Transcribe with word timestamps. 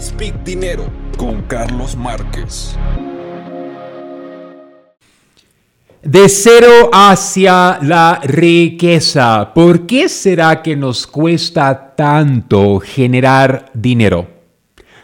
Speak 0.00 0.42
Dinero 0.42 0.90
con 1.16 1.42
Carlos 1.42 1.96
Márquez. 1.96 2.76
De 6.02 6.28
cero 6.28 6.90
hacia 6.92 7.78
la 7.80 8.20
riqueza. 8.24 9.54
¿Por 9.54 9.86
qué 9.86 10.08
será 10.08 10.62
que 10.62 10.74
nos 10.74 11.06
cuesta 11.06 11.94
tanto 11.94 12.80
generar 12.80 13.70
dinero? 13.72 14.26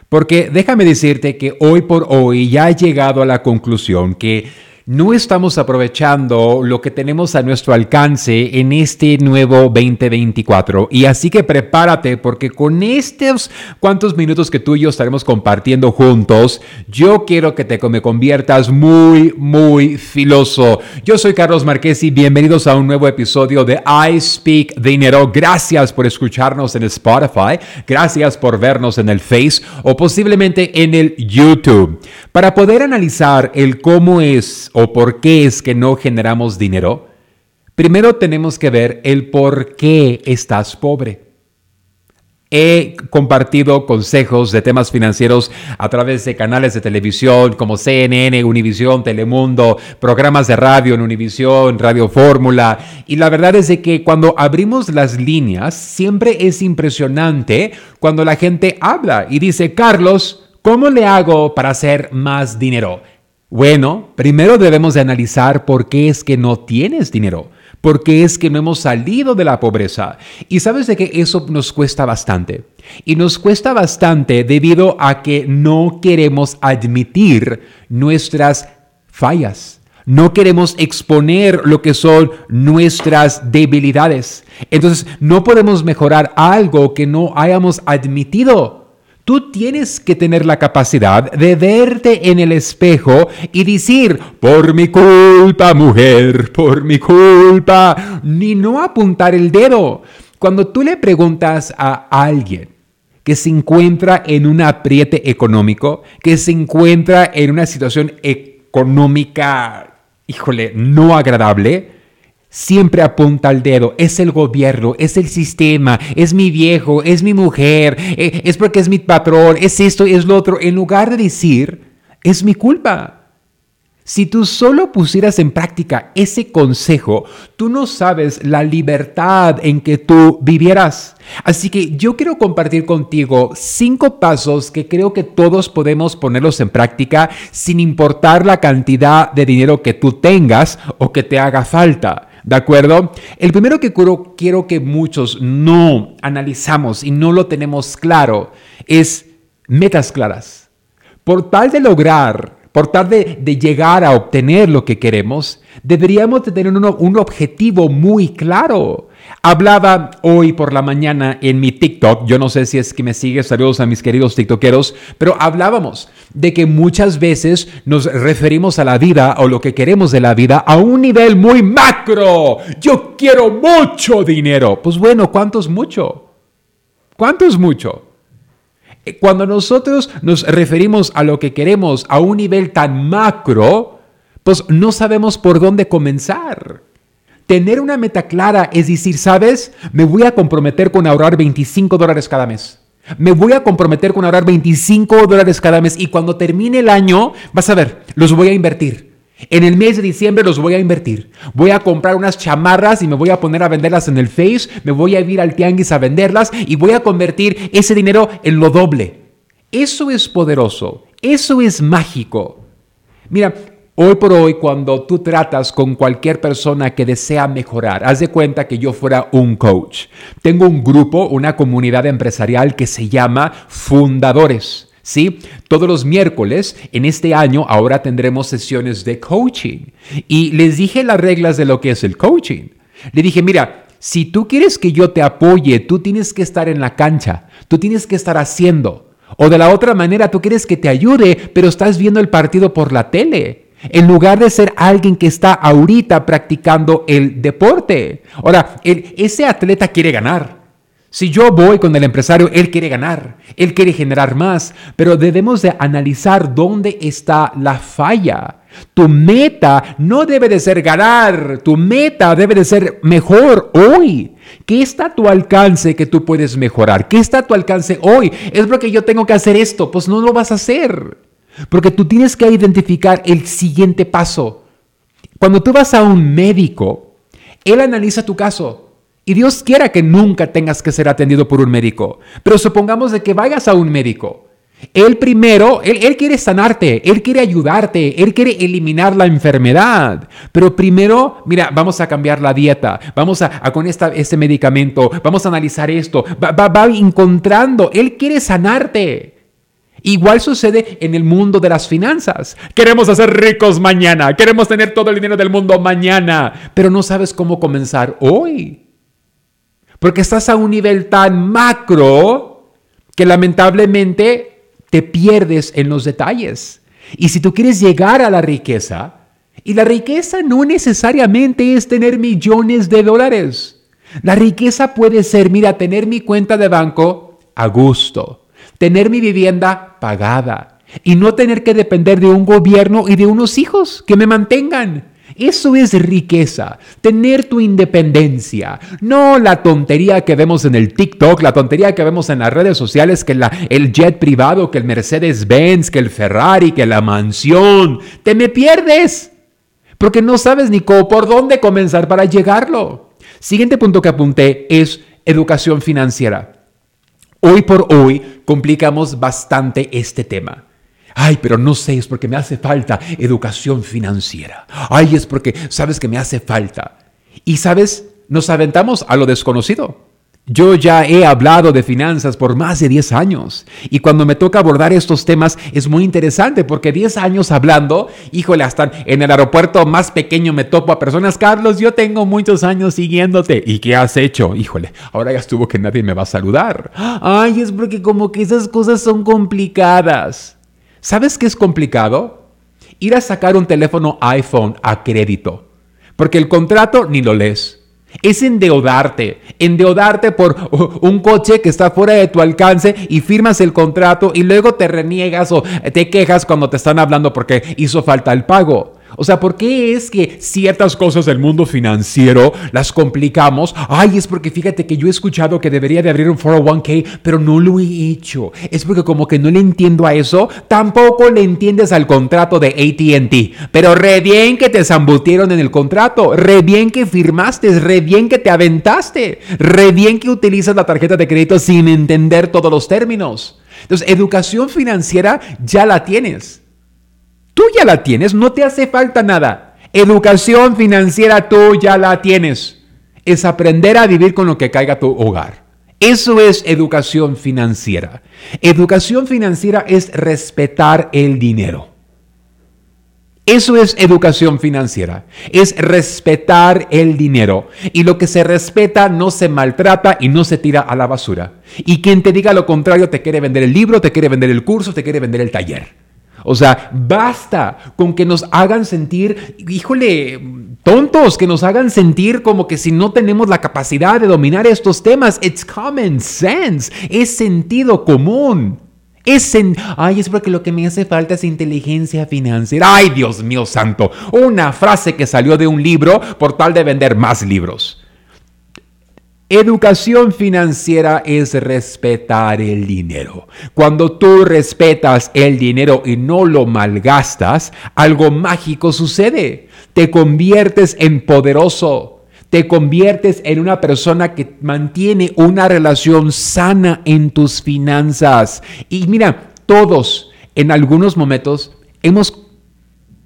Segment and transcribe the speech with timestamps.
[0.09, 4.51] Porque déjame decirte que hoy por hoy ya he llegado a la conclusión que
[4.91, 10.89] no estamos aprovechando lo que tenemos a nuestro alcance en este nuevo 2024.
[10.91, 15.93] Y así que prepárate porque con estos cuantos minutos que tú y yo estaremos compartiendo
[15.93, 20.81] juntos, yo quiero que te me conviertas muy, muy filoso.
[21.05, 25.31] Yo soy Carlos Marqués y bienvenidos a un nuevo episodio de I Speak Dinero.
[25.33, 27.61] Gracias por escucharnos en Spotify.
[27.87, 32.01] Gracias por vernos en el Face o posiblemente en el YouTube.
[32.33, 37.09] Para poder analizar el cómo es o por qué es que no generamos dinero,
[37.75, 41.29] primero tenemos que ver el por qué estás pobre.
[42.53, 49.05] He compartido consejos de temas financieros a través de canales de televisión como CNN, Univisión,
[49.05, 52.79] Telemundo, programas de radio en Univisión, Radio Fórmula.
[53.07, 58.35] Y la verdad es de que cuando abrimos las líneas, siempre es impresionante cuando la
[58.35, 63.03] gente habla y dice, Carlos, ¿cómo le hago para hacer más dinero?
[63.53, 68.39] Bueno, primero debemos de analizar por qué es que no tienes dinero, por qué es
[68.39, 70.19] que no hemos salido de la pobreza.
[70.49, 72.63] Y sabes de que eso nos cuesta bastante.
[73.05, 78.69] Y nos cuesta bastante debido a que no queremos admitir nuestras
[79.09, 79.81] fallas.
[80.07, 84.45] No queremos exponer lo que son nuestras debilidades.
[84.71, 88.80] Entonces, no podemos mejorar algo que no hayamos admitido.
[89.31, 94.89] Tú tienes que tener la capacidad de verte en el espejo y decir, por mi
[94.89, 100.03] culpa, mujer, por mi culpa, ni no apuntar el dedo.
[100.37, 102.71] Cuando tú le preguntas a alguien
[103.23, 109.95] que se encuentra en un apriete económico, que se encuentra en una situación económica,
[110.27, 112.00] híjole, no agradable,
[112.51, 113.95] siempre apunta al dedo.
[113.97, 118.81] Es el gobierno, es el sistema, es mi viejo, es mi mujer, eh, es porque
[118.81, 120.61] es mi patrón, es esto, es lo otro.
[120.61, 121.85] En lugar de decir,
[122.23, 123.17] es mi culpa.
[124.03, 129.99] Si tú solo pusieras en práctica ese consejo, tú no sabes la libertad en que
[129.99, 131.15] tú vivieras.
[131.45, 136.71] Así que yo quiero compartir contigo cinco pasos que creo que todos podemos ponerlos en
[136.71, 142.30] práctica sin importar la cantidad de dinero que tú tengas o que te haga falta.
[142.45, 143.13] ¿De acuerdo?
[143.39, 143.93] El primero que
[144.37, 148.53] quiero, que muchos no analizamos y no lo tenemos claro
[148.87, 149.27] es
[149.69, 150.71] metas claras.
[151.25, 156.69] Por tal de lograr, por tal de, llegar a obtener lo que queremos, deberíamos tener
[156.69, 159.10] un objetivo muy claro.
[159.43, 163.15] Hablaba hoy por la mañana en mi TikTok, yo no sé si es que me
[163.15, 168.85] sigues, saludos a mis queridos TikTokeros, pero hablábamos de que muchas veces nos referimos a
[168.85, 172.59] la vida o lo que queremos de la vida a un nivel muy macro.
[172.83, 174.83] Yo quiero mucho dinero.
[174.83, 176.27] Pues bueno, ¿cuánto es mucho?
[177.17, 178.09] ¿Cuánto es mucho?
[179.07, 184.01] Eh, cuando nosotros nos referimos a lo que queremos a un nivel tan macro,
[184.43, 186.90] pues no sabemos por dónde comenzar.
[187.51, 189.73] Tener una meta clara es decir, ¿sabes?
[189.93, 192.79] Me voy a comprometer con ahorrar 25 dólares cada mes.
[193.19, 197.33] Me voy a comprometer con ahorrar 25 dólares cada mes y cuando termine el año,
[197.53, 199.17] vas a ver, los voy a invertir.
[199.51, 201.33] En el mes de diciembre los voy a invertir.
[201.53, 204.69] Voy a comprar unas chamarras y me voy a poner a venderlas en el Face.
[204.85, 208.61] Me voy a ir al tianguis a venderlas y voy a convertir ese dinero en
[208.61, 209.23] lo doble.
[209.73, 211.03] Eso es poderoso.
[211.21, 212.61] Eso es mágico.
[213.29, 213.55] Mira,
[213.97, 218.69] Hoy por hoy, cuando tú tratas con cualquier persona que desea mejorar, haz de cuenta
[218.69, 220.07] que yo fuera un coach.
[220.43, 224.89] Tengo un grupo, una comunidad empresarial que se llama Fundadores.
[225.03, 225.41] ¿Sí?
[225.67, 229.87] Todos los miércoles en este año ahora tendremos sesiones de coaching.
[230.29, 232.69] Y les dije las reglas de lo que es el coaching.
[233.13, 236.81] Le dije, mira, si tú quieres que yo te apoye, tú tienes que estar en
[236.81, 239.11] la cancha, tú tienes que estar haciendo.
[239.37, 242.73] O de la otra manera, tú quieres que te ayude, pero estás viendo el partido
[242.73, 248.23] por la tele en lugar de ser alguien que está ahorita practicando el deporte.
[248.35, 250.61] Ahora, ese atleta quiere ganar.
[251.13, 255.61] Si yo voy con el empresario, él quiere ganar, él quiere generar más, pero debemos
[255.61, 258.59] de analizar dónde está la falla.
[258.95, 264.37] Tu meta no debe de ser ganar, tu meta debe de ser mejor hoy.
[264.65, 267.09] ¿Qué está a tu alcance que tú puedes mejorar?
[267.09, 268.31] ¿Qué está a tu alcance hoy?
[268.53, 271.17] Es porque yo tengo que hacer esto, pues no lo vas a hacer.
[271.69, 274.65] Porque tú tienes que identificar el siguiente paso.
[275.39, 277.15] Cuando tú vas a un médico,
[277.65, 278.91] él analiza tu caso.
[279.25, 282.21] Y Dios quiera que nunca tengas que ser atendido por un médico.
[282.43, 284.49] Pero supongamos de que vayas a un médico
[284.95, 290.29] Él primero, él, quiere sanarte, Él quiere ayudarte, Él quiere eliminar la enfermedad.
[290.53, 295.45] Pero primero, mira, vamos a cambiar la dieta, vamos a, con esta, este medicamento, vamos
[295.45, 299.30] a analizar esto, va, va encontrando, Él quiere sanarte.
[300.03, 302.57] Igual sucede en el mundo de las finanzas.
[302.75, 307.35] Queremos hacer ricos mañana, queremos tener todo el dinero del mundo mañana, pero no sabes
[307.35, 308.87] cómo comenzar hoy.
[309.99, 312.75] Porque estás a un nivel tan macro
[313.15, 316.83] que lamentablemente te pierdes en los detalles.
[317.17, 319.21] Y si tú quieres llegar a la riqueza,
[319.65, 323.85] y la riqueza no necesariamente es tener millones de dólares.
[324.23, 328.49] La riqueza puede ser, mira, tener mi cuenta de banco a gusto,
[328.79, 333.59] tener mi vivienda pagada y no tener que depender de un gobierno y de unos
[333.59, 335.05] hijos que me mantengan.
[335.37, 341.53] Eso es riqueza, tener tu independencia, no la tontería que vemos en el TikTok, la
[341.53, 345.47] tontería que vemos en las redes sociales, que la, el jet privado, que el Mercedes
[345.47, 348.01] Benz, que el Ferrari, que la mansión.
[348.23, 349.33] Te me pierdes,
[349.99, 353.11] porque no sabes ni cómo, por dónde comenzar para llegarlo.
[353.39, 356.60] Siguiente punto que apunté es educación financiera.
[357.41, 360.65] Hoy por hoy complicamos bastante este tema.
[361.15, 364.67] Ay, pero no sé, es porque me hace falta educación financiera.
[364.69, 366.99] Ay, es porque sabes que me hace falta.
[367.47, 370.10] Y sabes, nos aventamos a lo desconocido.
[370.53, 374.59] Yo ya he hablado de finanzas por más de 10 años y cuando me toca
[374.59, 379.87] abordar estos temas es muy interesante porque 10 años hablando, híjole, hasta en el aeropuerto
[379.87, 383.63] más pequeño me topo a personas, Carlos, yo tengo muchos años siguiéndote.
[383.65, 384.57] ¿Y qué has hecho?
[384.57, 386.91] Híjole, ahora ya estuvo que nadie me va a saludar.
[386.97, 390.57] Ay, es porque como que esas cosas son complicadas.
[391.01, 392.49] ¿Sabes qué es complicado?
[392.99, 395.69] Ir a sacar un teléfono iPhone a crédito,
[396.17, 397.80] porque el contrato ni lo lees.
[398.23, 400.57] Es endeudarte, endeudarte por
[401.01, 404.89] un coche que está fuera de tu alcance y firmas el contrato y luego te
[404.89, 405.63] reniegas o
[405.93, 409.00] te quejas cuando te están hablando porque hizo falta el pago.
[409.17, 413.75] O sea, ¿por qué es que ciertas cosas del mundo financiero las complicamos?
[413.89, 417.39] Ay, es porque fíjate que yo he escuchado que debería de abrir un 401k, pero
[417.39, 418.53] no lo he hecho.
[418.71, 422.69] Es porque como que no le entiendo a eso, tampoco le entiendes al contrato de
[422.69, 423.71] ATT.
[423.71, 428.29] Pero re bien que te zambutieron en el contrato, re bien que firmaste, re bien
[428.29, 432.89] que te aventaste, re bien que utilizas la tarjeta de crédito sin entender todos los
[432.89, 433.59] términos.
[433.83, 436.60] Entonces, educación financiera ya la tienes.
[437.61, 439.77] Tú ya la tienes, no te hace falta nada.
[439.93, 442.79] Educación financiera tú ya la tienes.
[443.27, 445.63] Es aprender a vivir con lo que caiga a tu hogar.
[446.01, 448.23] Eso es educación financiera.
[448.63, 451.89] Educación financiera es respetar el dinero.
[453.45, 457.69] Eso es educación financiera, es respetar el dinero.
[457.93, 461.61] Y lo que se respeta no se maltrata y no se tira a la basura.
[461.77, 464.65] Y quien te diga lo contrario te quiere vender el libro, te quiere vender el
[464.65, 466.00] curso, te quiere vender el taller.
[466.45, 470.41] O sea, basta con que nos hagan sentir, híjole,
[470.83, 475.03] tontos, que nos hagan sentir como que si no tenemos la capacidad de dominar estos
[475.03, 478.79] temas, it's common sense, es sentido común.
[479.25, 482.87] Es en, ay, es porque lo que me hace falta es inteligencia financiera.
[482.95, 487.17] Ay, Dios mío santo, una frase que salió de un libro por tal de vender
[487.17, 488.01] más libros.
[489.53, 493.49] Educación financiera es respetar el dinero.
[493.75, 499.67] Cuando tú respetas el dinero y no lo malgastas, algo mágico sucede.
[499.93, 502.27] Te conviertes en poderoso.
[502.49, 508.63] Te conviertes en una persona que mantiene una relación sana en tus finanzas.
[508.89, 512.47] Y mira, todos en algunos momentos hemos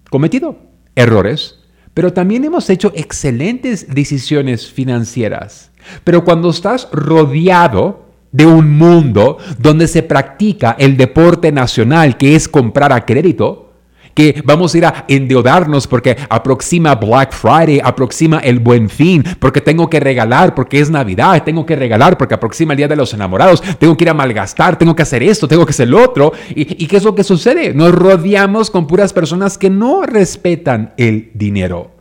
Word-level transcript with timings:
cometido 0.09 0.57
errores, 0.95 1.59
pero 1.93 2.15
también 2.15 2.45
hemos 2.45 2.71
hecho 2.71 2.93
excelentes 2.97 3.95
decisiones 3.95 4.73
financieras. 4.73 5.71
Pero 6.05 6.25
cuando 6.25 6.51
estás 6.51 6.89
rodeado 6.93 8.05
de 8.33 8.47
un 8.47 8.77
mundo 8.77 9.39
donde 9.59 9.87
se 9.87 10.03
practica 10.03 10.75
el 10.79 10.97
deporte 10.97 11.53
nacional, 11.53 12.17
que 12.17 12.35
es 12.35 12.49
comprar 12.49 12.93
a 12.93 13.07
crédito, 13.07 13.65
que 14.15 14.43
vamos 14.45 14.75
a 14.75 14.79
ir 14.79 14.87
a 14.87 15.05
endeudarnos 15.09 15.87
porque 15.87 16.17
aproxima 16.29 16.95
Black 16.95 17.33
Friday, 17.33 17.81
aproxima 17.83 18.39
el 18.39 18.61
buen 18.61 18.89
fin, 18.89 19.23
porque 19.39 19.61
tengo 19.61 19.91
que 19.91 20.01
regalar, 20.01 20.55
porque 20.55 20.81
es 20.81 20.91
Navidad, 20.91 21.43
tengo 21.45 21.67
que 21.67 21.77
regalar, 21.77 22.17
porque 22.17 22.35
aproxima 22.35 22.73
el 22.73 22.79
Día 22.79 22.89
de 22.89 22.97
los 22.97 23.13
Enamorados, 23.13 23.63
tengo 23.79 23.97
que 23.97 24.05
ir 24.05 24.11
a 24.11 24.15
malgastar, 24.15 24.79
tengo 24.79 24.95
que 24.95 25.03
hacer 25.03 25.23
esto, 25.23 25.49
tengo 25.49 25.67
que 25.67 25.71
hacer 25.71 25.89
lo 25.89 26.03
otro. 26.03 26.33
¿Y, 26.51 26.85
y 26.85 26.87
qué 26.87 26.97
es 26.97 27.05
lo 27.05 27.15
que 27.15 27.25
sucede? 27.25 27.75
Nos 27.75 27.93
rodeamos 27.93 28.71
con 28.71 28.87
puras 28.87 29.13
personas 29.13 29.59
que 29.59 29.71
no 29.71 30.03
respetan 30.03 30.95
el 30.97 31.31
dinero. 31.35 31.93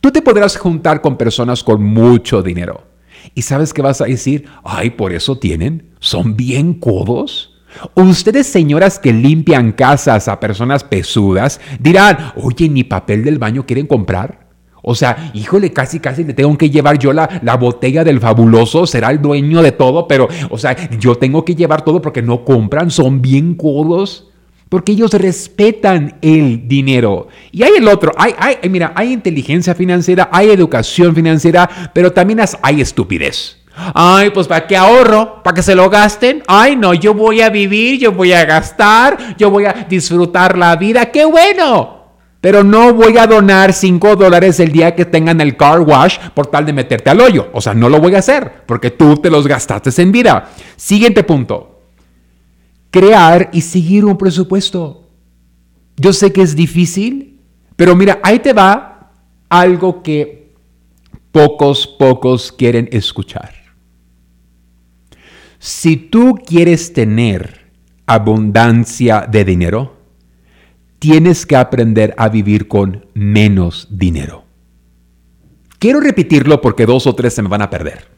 Tú 0.00 0.10
te 0.10 0.22
podrás 0.22 0.56
juntar 0.56 1.00
con 1.00 1.16
personas 1.16 1.62
con 1.62 1.82
mucho 1.82 2.42
dinero 2.42 2.89
¿Y 3.34 3.42
sabes 3.42 3.72
qué 3.72 3.82
vas 3.82 4.00
a 4.00 4.06
decir? 4.06 4.46
Ay, 4.64 4.90
por 4.90 5.12
eso 5.12 5.38
tienen. 5.38 5.90
Son 6.00 6.36
bien 6.36 6.74
codos. 6.74 7.60
Ustedes, 7.94 8.46
señoras 8.46 8.98
que 8.98 9.12
limpian 9.12 9.72
casas 9.72 10.28
a 10.28 10.40
personas 10.40 10.82
pesudas, 10.82 11.60
dirán, 11.78 12.32
oye, 12.36 12.68
ni 12.68 12.84
papel 12.84 13.24
del 13.24 13.38
baño 13.38 13.64
quieren 13.64 13.86
comprar. 13.86 14.48
O 14.82 14.94
sea, 14.94 15.30
híjole, 15.34 15.72
casi, 15.72 16.00
casi 16.00 16.24
le 16.24 16.32
tengo 16.32 16.56
que 16.56 16.70
llevar 16.70 16.98
yo 16.98 17.12
la, 17.12 17.40
la, 17.42 17.56
botella 17.56 18.02
del 18.02 18.18
fabuloso, 18.18 18.86
será 18.86 19.10
el 19.10 19.20
dueño 19.20 19.62
de 19.62 19.72
todo, 19.72 20.08
pero, 20.08 20.26
o 20.48 20.56
sea, 20.56 20.74
yo 20.98 21.16
tengo 21.16 21.44
que 21.44 21.54
llevar 21.54 21.84
todo 21.84 22.00
porque 22.00 22.22
no 22.22 22.44
compran, 22.44 22.90
son 22.90 23.20
bien 23.20 23.54
codos 23.54 24.29
porque 24.70 24.92
ellos 24.92 25.12
respetan 25.12 26.16
el 26.22 26.66
dinero. 26.66 27.28
Y 27.52 27.64
hay 27.64 27.72
el 27.76 27.88
otro, 27.88 28.12
hay, 28.16 28.34
hay, 28.38 28.70
mira, 28.70 28.92
hay 28.94 29.12
inteligencia 29.12 29.74
financiera, 29.74 30.30
hay 30.32 30.48
educación 30.48 31.14
financiera, 31.14 31.90
pero 31.92 32.12
también 32.12 32.40
hay 32.62 32.80
estupidez. 32.80 33.58
Ay, 33.94 34.30
pues 34.30 34.46
¿para 34.46 34.66
qué 34.66 34.76
ahorro? 34.76 35.42
¿Para 35.42 35.54
que 35.54 35.62
se 35.62 35.74
lo 35.74 35.90
gasten? 35.90 36.42
Ay, 36.46 36.76
no, 36.76 36.94
yo 36.94 37.14
voy 37.14 37.40
a 37.40 37.50
vivir, 37.50 37.98
yo 37.98 38.12
voy 38.12 38.32
a 38.32 38.44
gastar, 38.44 39.36
yo 39.36 39.50
voy 39.50 39.64
a 39.64 39.86
disfrutar 39.88 40.56
la 40.56 40.76
vida. 40.76 41.10
¡Qué 41.10 41.24
bueno! 41.24 41.98
Pero 42.40 42.64
no 42.64 42.94
voy 42.94 43.18
a 43.18 43.26
donar 43.26 43.72
5 43.72 44.16
dólares 44.16 44.60
el 44.60 44.72
día 44.72 44.94
que 44.94 45.04
tengan 45.04 45.40
el 45.40 45.56
car 45.56 45.80
wash 45.80 46.18
por 46.32 46.46
tal 46.46 46.64
de 46.64 46.72
meterte 46.72 47.10
al 47.10 47.20
hoyo. 47.20 47.50
O 47.52 47.60
sea, 47.60 47.74
no 47.74 47.88
lo 47.88 48.00
voy 48.00 48.14
a 48.14 48.18
hacer 48.18 48.64
porque 48.66 48.90
tú 48.90 49.16
te 49.16 49.30
los 49.30 49.46
gastaste 49.46 49.90
en 50.00 50.12
vida. 50.12 50.48
Siguiente 50.76 51.22
punto. 51.22 51.69
Crear 52.90 53.50
y 53.52 53.60
seguir 53.60 54.04
un 54.04 54.16
presupuesto. 54.16 55.08
Yo 55.96 56.12
sé 56.12 56.32
que 56.32 56.42
es 56.42 56.56
difícil, 56.56 57.40
pero 57.76 57.94
mira, 57.94 58.20
ahí 58.22 58.38
te 58.38 58.52
va 58.52 59.12
algo 59.48 60.02
que 60.02 60.54
pocos, 61.32 61.86
pocos 61.86 62.52
quieren 62.52 62.88
escuchar. 62.92 63.54
Si 65.58 65.96
tú 65.96 66.36
quieres 66.46 66.92
tener 66.92 67.70
abundancia 68.06 69.26
de 69.30 69.44
dinero, 69.44 69.96
tienes 70.98 71.46
que 71.46 71.56
aprender 71.56 72.14
a 72.16 72.28
vivir 72.28 72.66
con 72.66 73.06
menos 73.14 73.88
dinero. 73.90 74.44
Quiero 75.78 76.00
repetirlo 76.00 76.60
porque 76.60 76.86
dos 76.86 77.06
o 77.06 77.14
tres 77.14 77.34
se 77.34 77.42
me 77.42 77.48
van 77.48 77.62
a 77.62 77.70
perder. 77.70 78.08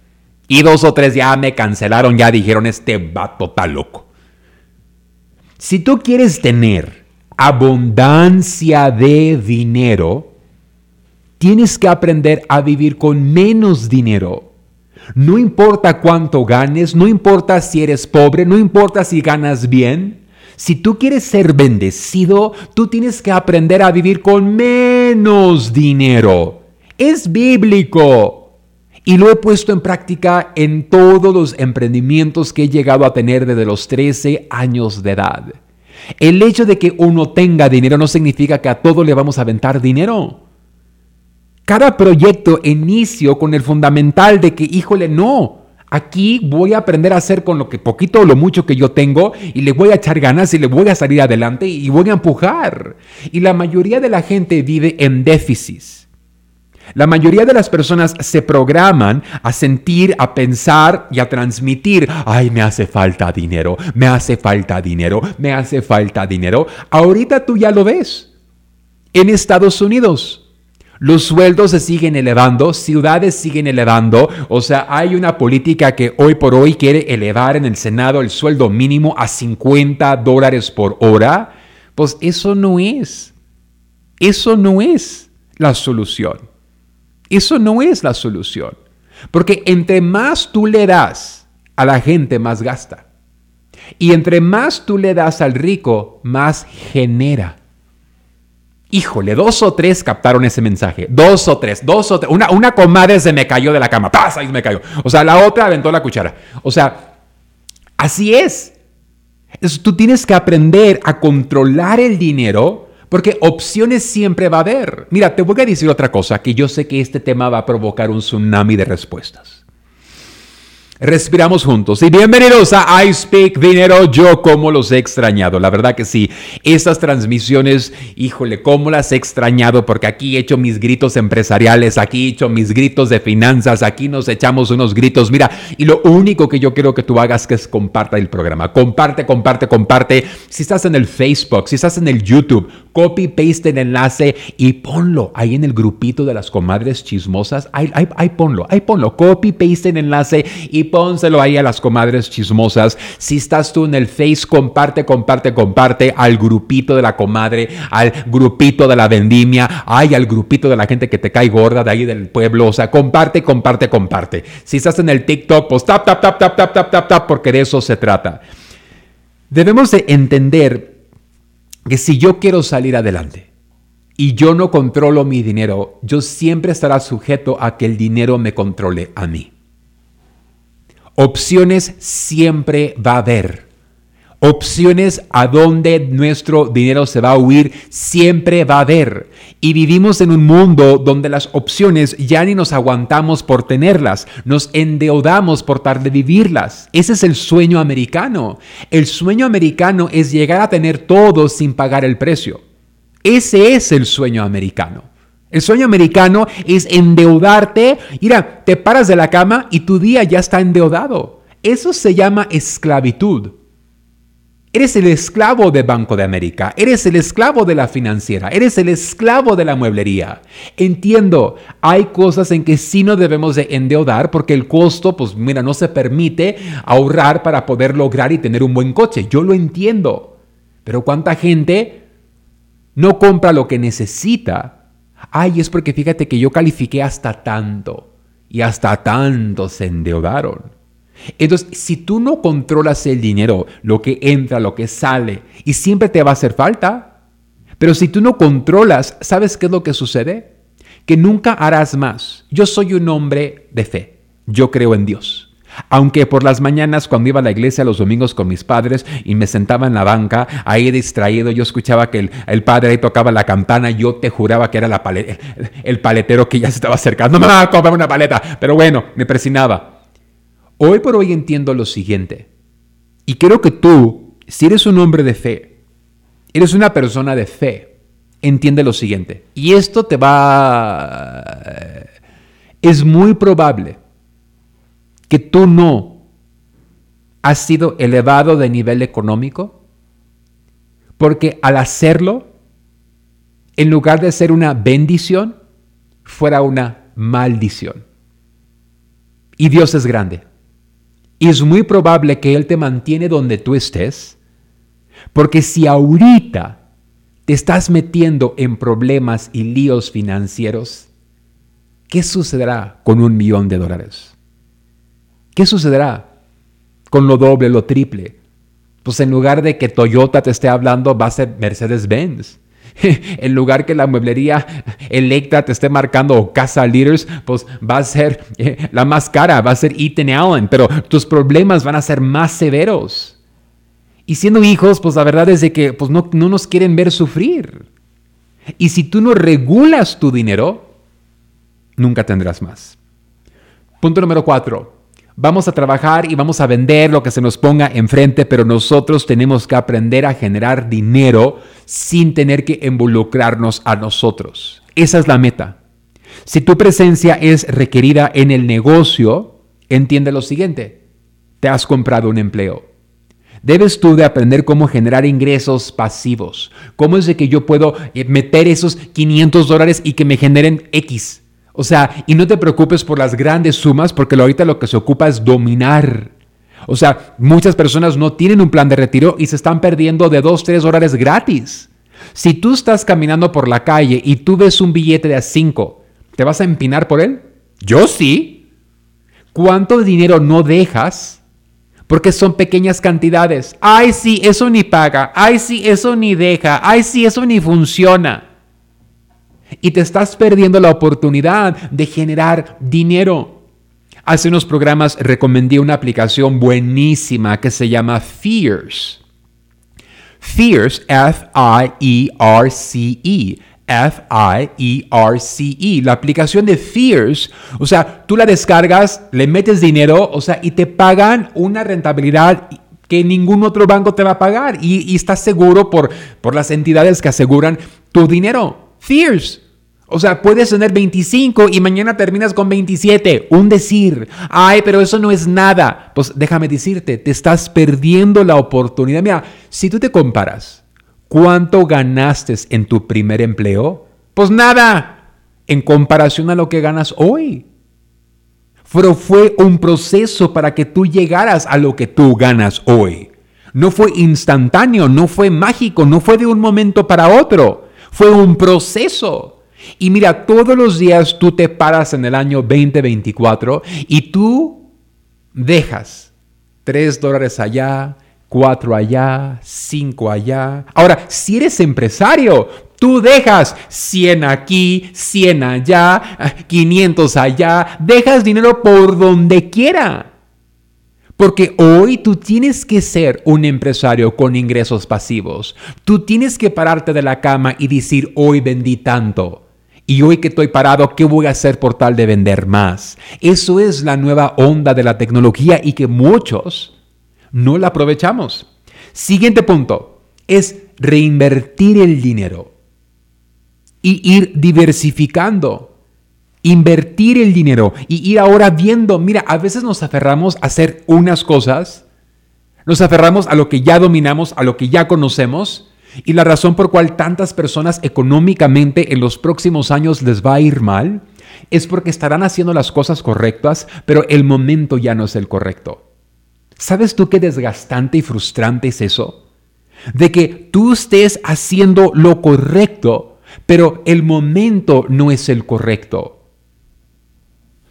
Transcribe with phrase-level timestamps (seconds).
[0.48, 4.11] Y dos o tres ya me cancelaron, ya dijeron, este vato está loco.
[5.62, 7.04] Si tú quieres tener
[7.36, 10.32] abundancia de dinero,
[11.38, 14.54] tienes que aprender a vivir con menos dinero.
[15.14, 20.22] No importa cuánto ganes, no importa si eres pobre, no importa si ganas bien,
[20.56, 26.62] si tú quieres ser bendecido, tú tienes que aprender a vivir con menos dinero.
[26.98, 28.41] Es bíblico.
[29.04, 33.46] Y lo he puesto en práctica en todos los emprendimientos que he llegado a tener
[33.46, 35.52] desde los 13 años de edad.
[36.20, 39.42] El hecho de que uno tenga dinero no significa que a todo le vamos a
[39.42, 40.40] aventar dinero.
[41.64, 45.62] Cada proyecto inicio con el fundamental de que, híjole, no,
[45.94, 48.92] Aquí voy a aprender a hacer con lo que poquito o lo mucho que yo
[48.92, 52.08] tengo y le voy a echar ganas y le voy a salir adelante y voy
[52.08, 52.96] a empujar.
[53.30, 55.82] Y la mayoría de la gente vive en déficit.
[56.94, 62.50] La mayoría de las personas se programan a sentir, a pensar y a transmitir, ay,
[62.50, 66.66] me hace falta dinero, me hace falta dinero, me hace falta dinero.
[66.90, 68.32] Ahorita tú ya lo ves.
[69.14, 70.42] En Estados Unidos,
[70.98, 76.36] los sueldos se siguen elevando, ciudades siguen elevando, o sea, hay una política que hoy
[76.36, 81.54] por hoy quiere elevar en el Senado el sueldo mínimo a 50 dólares por hora.
[81.94, 83.34] Pues eso no es,
[84.20, 86.51] eso no es la solución.
[87.36, 88.76] Eso no es la solución.
[89.30, 91.46] Porque entre más tú le das
[91.76, 93.06] a la gente, más gasta.
[93.98, 97.56] Y entre más tú le das al rico, más genera.
[98.90, 101.06] Híjole, dos o tres captaron ese mensaje.
[101.08, 102.30] Dos o tres, dos o tres.
[102.30, 104.10] Una, una comadre se me cayó de la cama.
[104.10, 104.40] ¡Pasa!
[104.40, 104.82] Ahí me cayó.
[105.02, 106.34] O sea, la otra aventó la cuchara.
[106.62, 107.14] O sea,
[107.96, 108.74] así es.
[109.82, 112.81] tú tienes que aprender a controlar el dinero
[113.12, 115.06] porque opciones siempre va a haber.
[115.10, 117.66] Mira, te voy a decir otra cosa, que yo sé que este tema va a
[117.66, 119.61] provocar un tsunami de respuestas.
[121.00, 124.04] Respiramos juntos y bienvenidos a I Speak Dinero.
[124.10, 126.30] Yo como los he extrañado, la verdad que sí.
[126.62, 132.26] Estas transmisiones, híjole, cómo las he extrañado porque aquí he hecho mis gritos empresariales, aquí
[132.26, 135.32] he hecho mis gritos de finanzas, aquí nos echamos unos gritos.
[135.32, 138.72] Mira, y lo único que yo quiero que tú hagas es comparta el programa.
[138.72, 140.24] Comparte, comparte, comparte.
[140.50, 144.74] Si estás en el Facebook, si estás en el YouTube, copy, paste el enlace y
[144.74, 147.68] ponlo ahí en el grupito de las comadres chismosas.
[147.72, 149.16] Ahí, ahí ponlo, ahí ponlo.
[149.16, 152.96] Copy, paste el enlace y pónselo ahí a las comadres chismosas.
[153.18, 158.12] Si estás tú en el Face, comparte, comparte, comparte al grupito de la comadre, al
[158.26, 161.90] grupito de la vendimia, ay, al grupito de la gente que te cae gorda de
[161.90, 162.68] ahí del pueblo.
[162.68, 164.44] O sea, comparte, comparte, comparte.
[164.62, 167.50] Si estás en el TikTok, pues tap, tap, tap, tap, tap, tap, tap, tap, porque
[167.50, 168.42] de eso se trata.
[169.50, 171.06] Debemos de entender
[171.88, 173.50] que si yo quiero salir adelante,
[174.16, 178.54] y yo no controlo mi dinero, yo siempre estará sujeto a que el dinero me
[178.54, 179.51] controle a mí.
[181.14, 183.72] Opciones siempre va a haber.
[184.44, 189.30] Opciones a donde nuestro dinero se va a huir siempre va a haber.
[189.60, 194.70] Y vivimos en un mundo donde las opciones ya ni nos aguantamos por tenerlas, nos
[194.72, 196.88] endeudamos por tarde de vivirlas.
[196.92, 198.58] Ese es el sueño americano.
[198.90, 202.62] El sueño americano es llegar a tener todo sin pagar el precio.
[203.22, 205.11] Ese es el sueño americano.
[205.52, 207.98] El sueño americano es endeudarte.
[208.20, 211.42] Mira, te paras de la cama y tu día ya está endeudado.
[211.62, 213.52] Eso se llama esclavitud.
[214.74, 218.88] Eres el esclavo de Banco de América, eres el esclavo de la financiera, eres el
[218.88, 220.40] esclavo de la mueblería.
[220.78, 225.62] Entiendo, hay cosas en que sí no debemos de endeudar porque el costo, pues mira,
[225.62, 226.56] no se permite
[226.86, 229.26] ahorrar para poder lograr y tener un buen coche.
[229.28, 230.38] Yo lo entiendo.
[230.84, 232.08] Pero ¿cuánta gente
[232.94, 234.81] no compra lo que necesita
[235.30, 238.14] Ay, es porque fíjate que yo califiqué hasta tanto
[238.48, 240.72] y hasta tanto se endeudaron.
[241.38, 246.08] Entonces, si tú no controlas el dinero, lo que entra, lo que sale, y siempre
[246.08, 247.20] te va a hacer falta,
[247.78, 250.56] pero si tú no controlas, ¿sabes qué es lo que sucede?
[251.06, 252.44] Que nunca harás más.
[252.50, 255.51] Yo soy un hombre de fe, yo creo en Dios.
[255.88, 259.34] Aunque por las mañanas cuando iba a la iglesia los domingos con mis padres y
[259.34, 263.44] me sentaba en la banca, ahí distraído, yo escuchaba que el, padre ahí tocaba la
[263.44, 265.02] campana, yo te juraba que era la
[265.84, 267.38] el, paletero que ya se estaba acercando.
[267.38, 270.02] Me va a comprar una paleta, pero bueno, me presionaba.
[270.78, 272.50] Hoy por hoy entiendo lo siguiente.
[273.24, 275.84] Y quiero que tú, si eres un hombre de fe,
[276.52, 278.00] eres una persona de fe,
[278.40, 279.44] entiende lo siguiente.
[279.54, 281.44] Y esto te va...
[282.82, 284.01] Es muy probable
[285.32, 286.26] que tú no
[287.40, 289.86] has sido elevado de nivel económico,
[291.16, 292.48] porque al hacerlo,
[293.76, 295.56] en lugar de ser una bendición,
[296.22, 298.04] fuera una maldición.
[299.56, 300.42] Y Dios es grande.
[301.38, 304.36] Y es muy probable que Él te mantiene donde tú estés,
[305.32, 306.90] porque si ahorita
[307.46, 311.08] te estás metiendo en problemas y líos financieros,
[312.06, 314.31] ¿qué sucederá con un millón de dólares?
[315.54, 316.28] ¿Qué sucederá
[317.10, 318.36] con lo doble, lo triple?
[319.02, 322.58] Pues en lugar de que Toyota te esté hablando, va a ser Mercedes-Benz.
[323.02, 328.04] en lugar que la mueblería Electra te esté marcando o Casa Leaders, pues va a
[328.04, 332.02] ser eh, la más cara, va a ser Ethan Allen, pero tus problemas van a
[332.02, 333.38] ser más severos.
[334.26, 337.10] Y siendo hijos, pues la verdad es de que pues no, no nos quieren ver
[337.10, 337.86] sufrir.
[338.78, 340.94] Y si tú no regulas tu dinero,
[341.96, 342.96] nunca tendrás más.
[344.00, 345.01] Punto número cuatro.
[345.34, 349.24] Vamos a trabajar y vamos a vender lo que se nos ponga enfrente, pero nosotros
[349.24, 354.82] tenemos que aprender a generar dinero sin tener que involucrarnos a nosotros.
[354.94, 355.84] Esa es la meta.
[356.44, 361.08] Si tu presencia es requerida en el negocio, entiende lo siguiente.
[361.60, 362.92] Te has comprado un empleo.
[363.62, 366.72] Debes tú de aprender cómo generar ingresos pasivos.
[366.96, 370.88] ¿Cómo es de que yo puedo eh, meter esos 500 dólares y que me generen
[370.92, 371.41] X?
[371.72, 374.96] O sea, y no te preocupes por las grandes sumas porque ahorita lo que se
[374.96, 376.30] ocupa es dominar.
[376.86, 380.42] O sea, muchas personas no tienen un plan de retiro y se están perdiendo de
[380.42, 381.88] 2, 3 dólares gratis.
[382.34, 386.02] Si tú estás caminando por la calle y tú ves un billete de a 5,
[386.36, 387.40] ¿te vas a empinar por él?
[387.80, 388.70] Yo sí.
[389.52, 391.42] ¿Cuánto dinero no dejas?
[392.06, 393.76] Porque son pequeñas cantidades.
[393.80, 395.32] Ay, sí, eso ni paga.
[395.34, 396.80] Ay, sí, eso ni deja.
[396.82, 398.51] Ay, sí, eso ni funciona
[399.80, 403.62] y te estás perdiendo la oportunidad de generar dinero.
[404.24, 409.20] Hace unos programas recomendé una aplicación buenísima que se llama Fears.
[410.38, 411.98] Fears, F-I-E-R-C-E.
[413.86, 415.12] F-I-E-R-C-E.
[416.02, 420.70] La aplicación de Fears, o sea, tú la descargas, le metes dinero, o sea, y
[420.72, 422.68] te pagan una rentabilidad
[423.08, 426.70] que ningún otro banco te va a pagar y, y estás seguro por, por las
[426.70, 427.78] entidades que aseguran
[428.12, 428.94] tu dinero.
[429.00, 429.61] Fears.
[430.12, 433.48] O sea, puedes tener 25 y mañana terminas con 27.
[433.50, 436.12] Un decir, ay, pero eso no es nada.
[436.14, 439.22] Pues déjame decirte, te estás perdiendo la oportunidad.
[439.22, 440.84] Mira, si tú te comparas,
[441.28, 444.06] ¿cuánto ganaste en tu primer empleo?
[444.34, 445.34] Pues nada,
[445.66, 447.66] en comparación a lo que ganas hoy.
[448.92, 453.30] Pero fue un proceso para que tú llegaras a lo que tú ganas hoy.
[453.72, 457.88] No fue instantáneo, no fue mágico, no fue de un momento para otro.
[458.10, 459.61] Fue un proceso.
[459.98, 464.90] Y mira, todos los días tú te paras en el año 2024 y tú
[465.52, 466.32] dejas
[466.84, 468.16] 3 dólares allá,
[468.48, 470.84] 4 allá, 5 allá.
[470.94, 472.68] Ahora, si eres empresario,
[472.98, 476.22] tú dejas 100 aquí, 100 allá,
[476.66, 480.32] 500 allá, dejas dinero por donde quiera.
[481.36, 485.74] Porque hoy tú tienes que ser un empresario con ingresos pasivos.
[486.04, 489.61] Tú tienes que pararte de la cama y decir, hoy vendí tanto.
[490.06, 493.18] Y hoy que estoy parado, ¿qué voy a hacer por tal de vender más?
[493.40, 496.98] Eso es la nueva onda de la tecnología y que muchos
[497.52, 498.66] no la aprovechamos.
[499.12, 502.72] Siguiente punto es reinvertir el dinero
[504.02, 505.88] y ir diversificando.
[506.64, 511.42] Invertir el dinero y ir ahora viendo, mira, a veces nos aferramos a hacer unas
[511.42, 512.06] cosas,
[512.86, 515.91] nos aferramos a lo que ya dominamos, a lo que ya conocemos,
[516.24, 520.60] y la razón por cual tantas personas económicamente en los próximos años les va a
[520.60, 521.22] ir mal
[521.70, 526.12] es porque estarán haciendo las cosas correctas, pero el momento ya no es el correcto.
[526.76, 529.46] ¿Sabes tú qué desgastante y frustrante es eso?
[530.14, 536.41] De que tú estés haciendo lo correcto, pero el momento no es el correcto.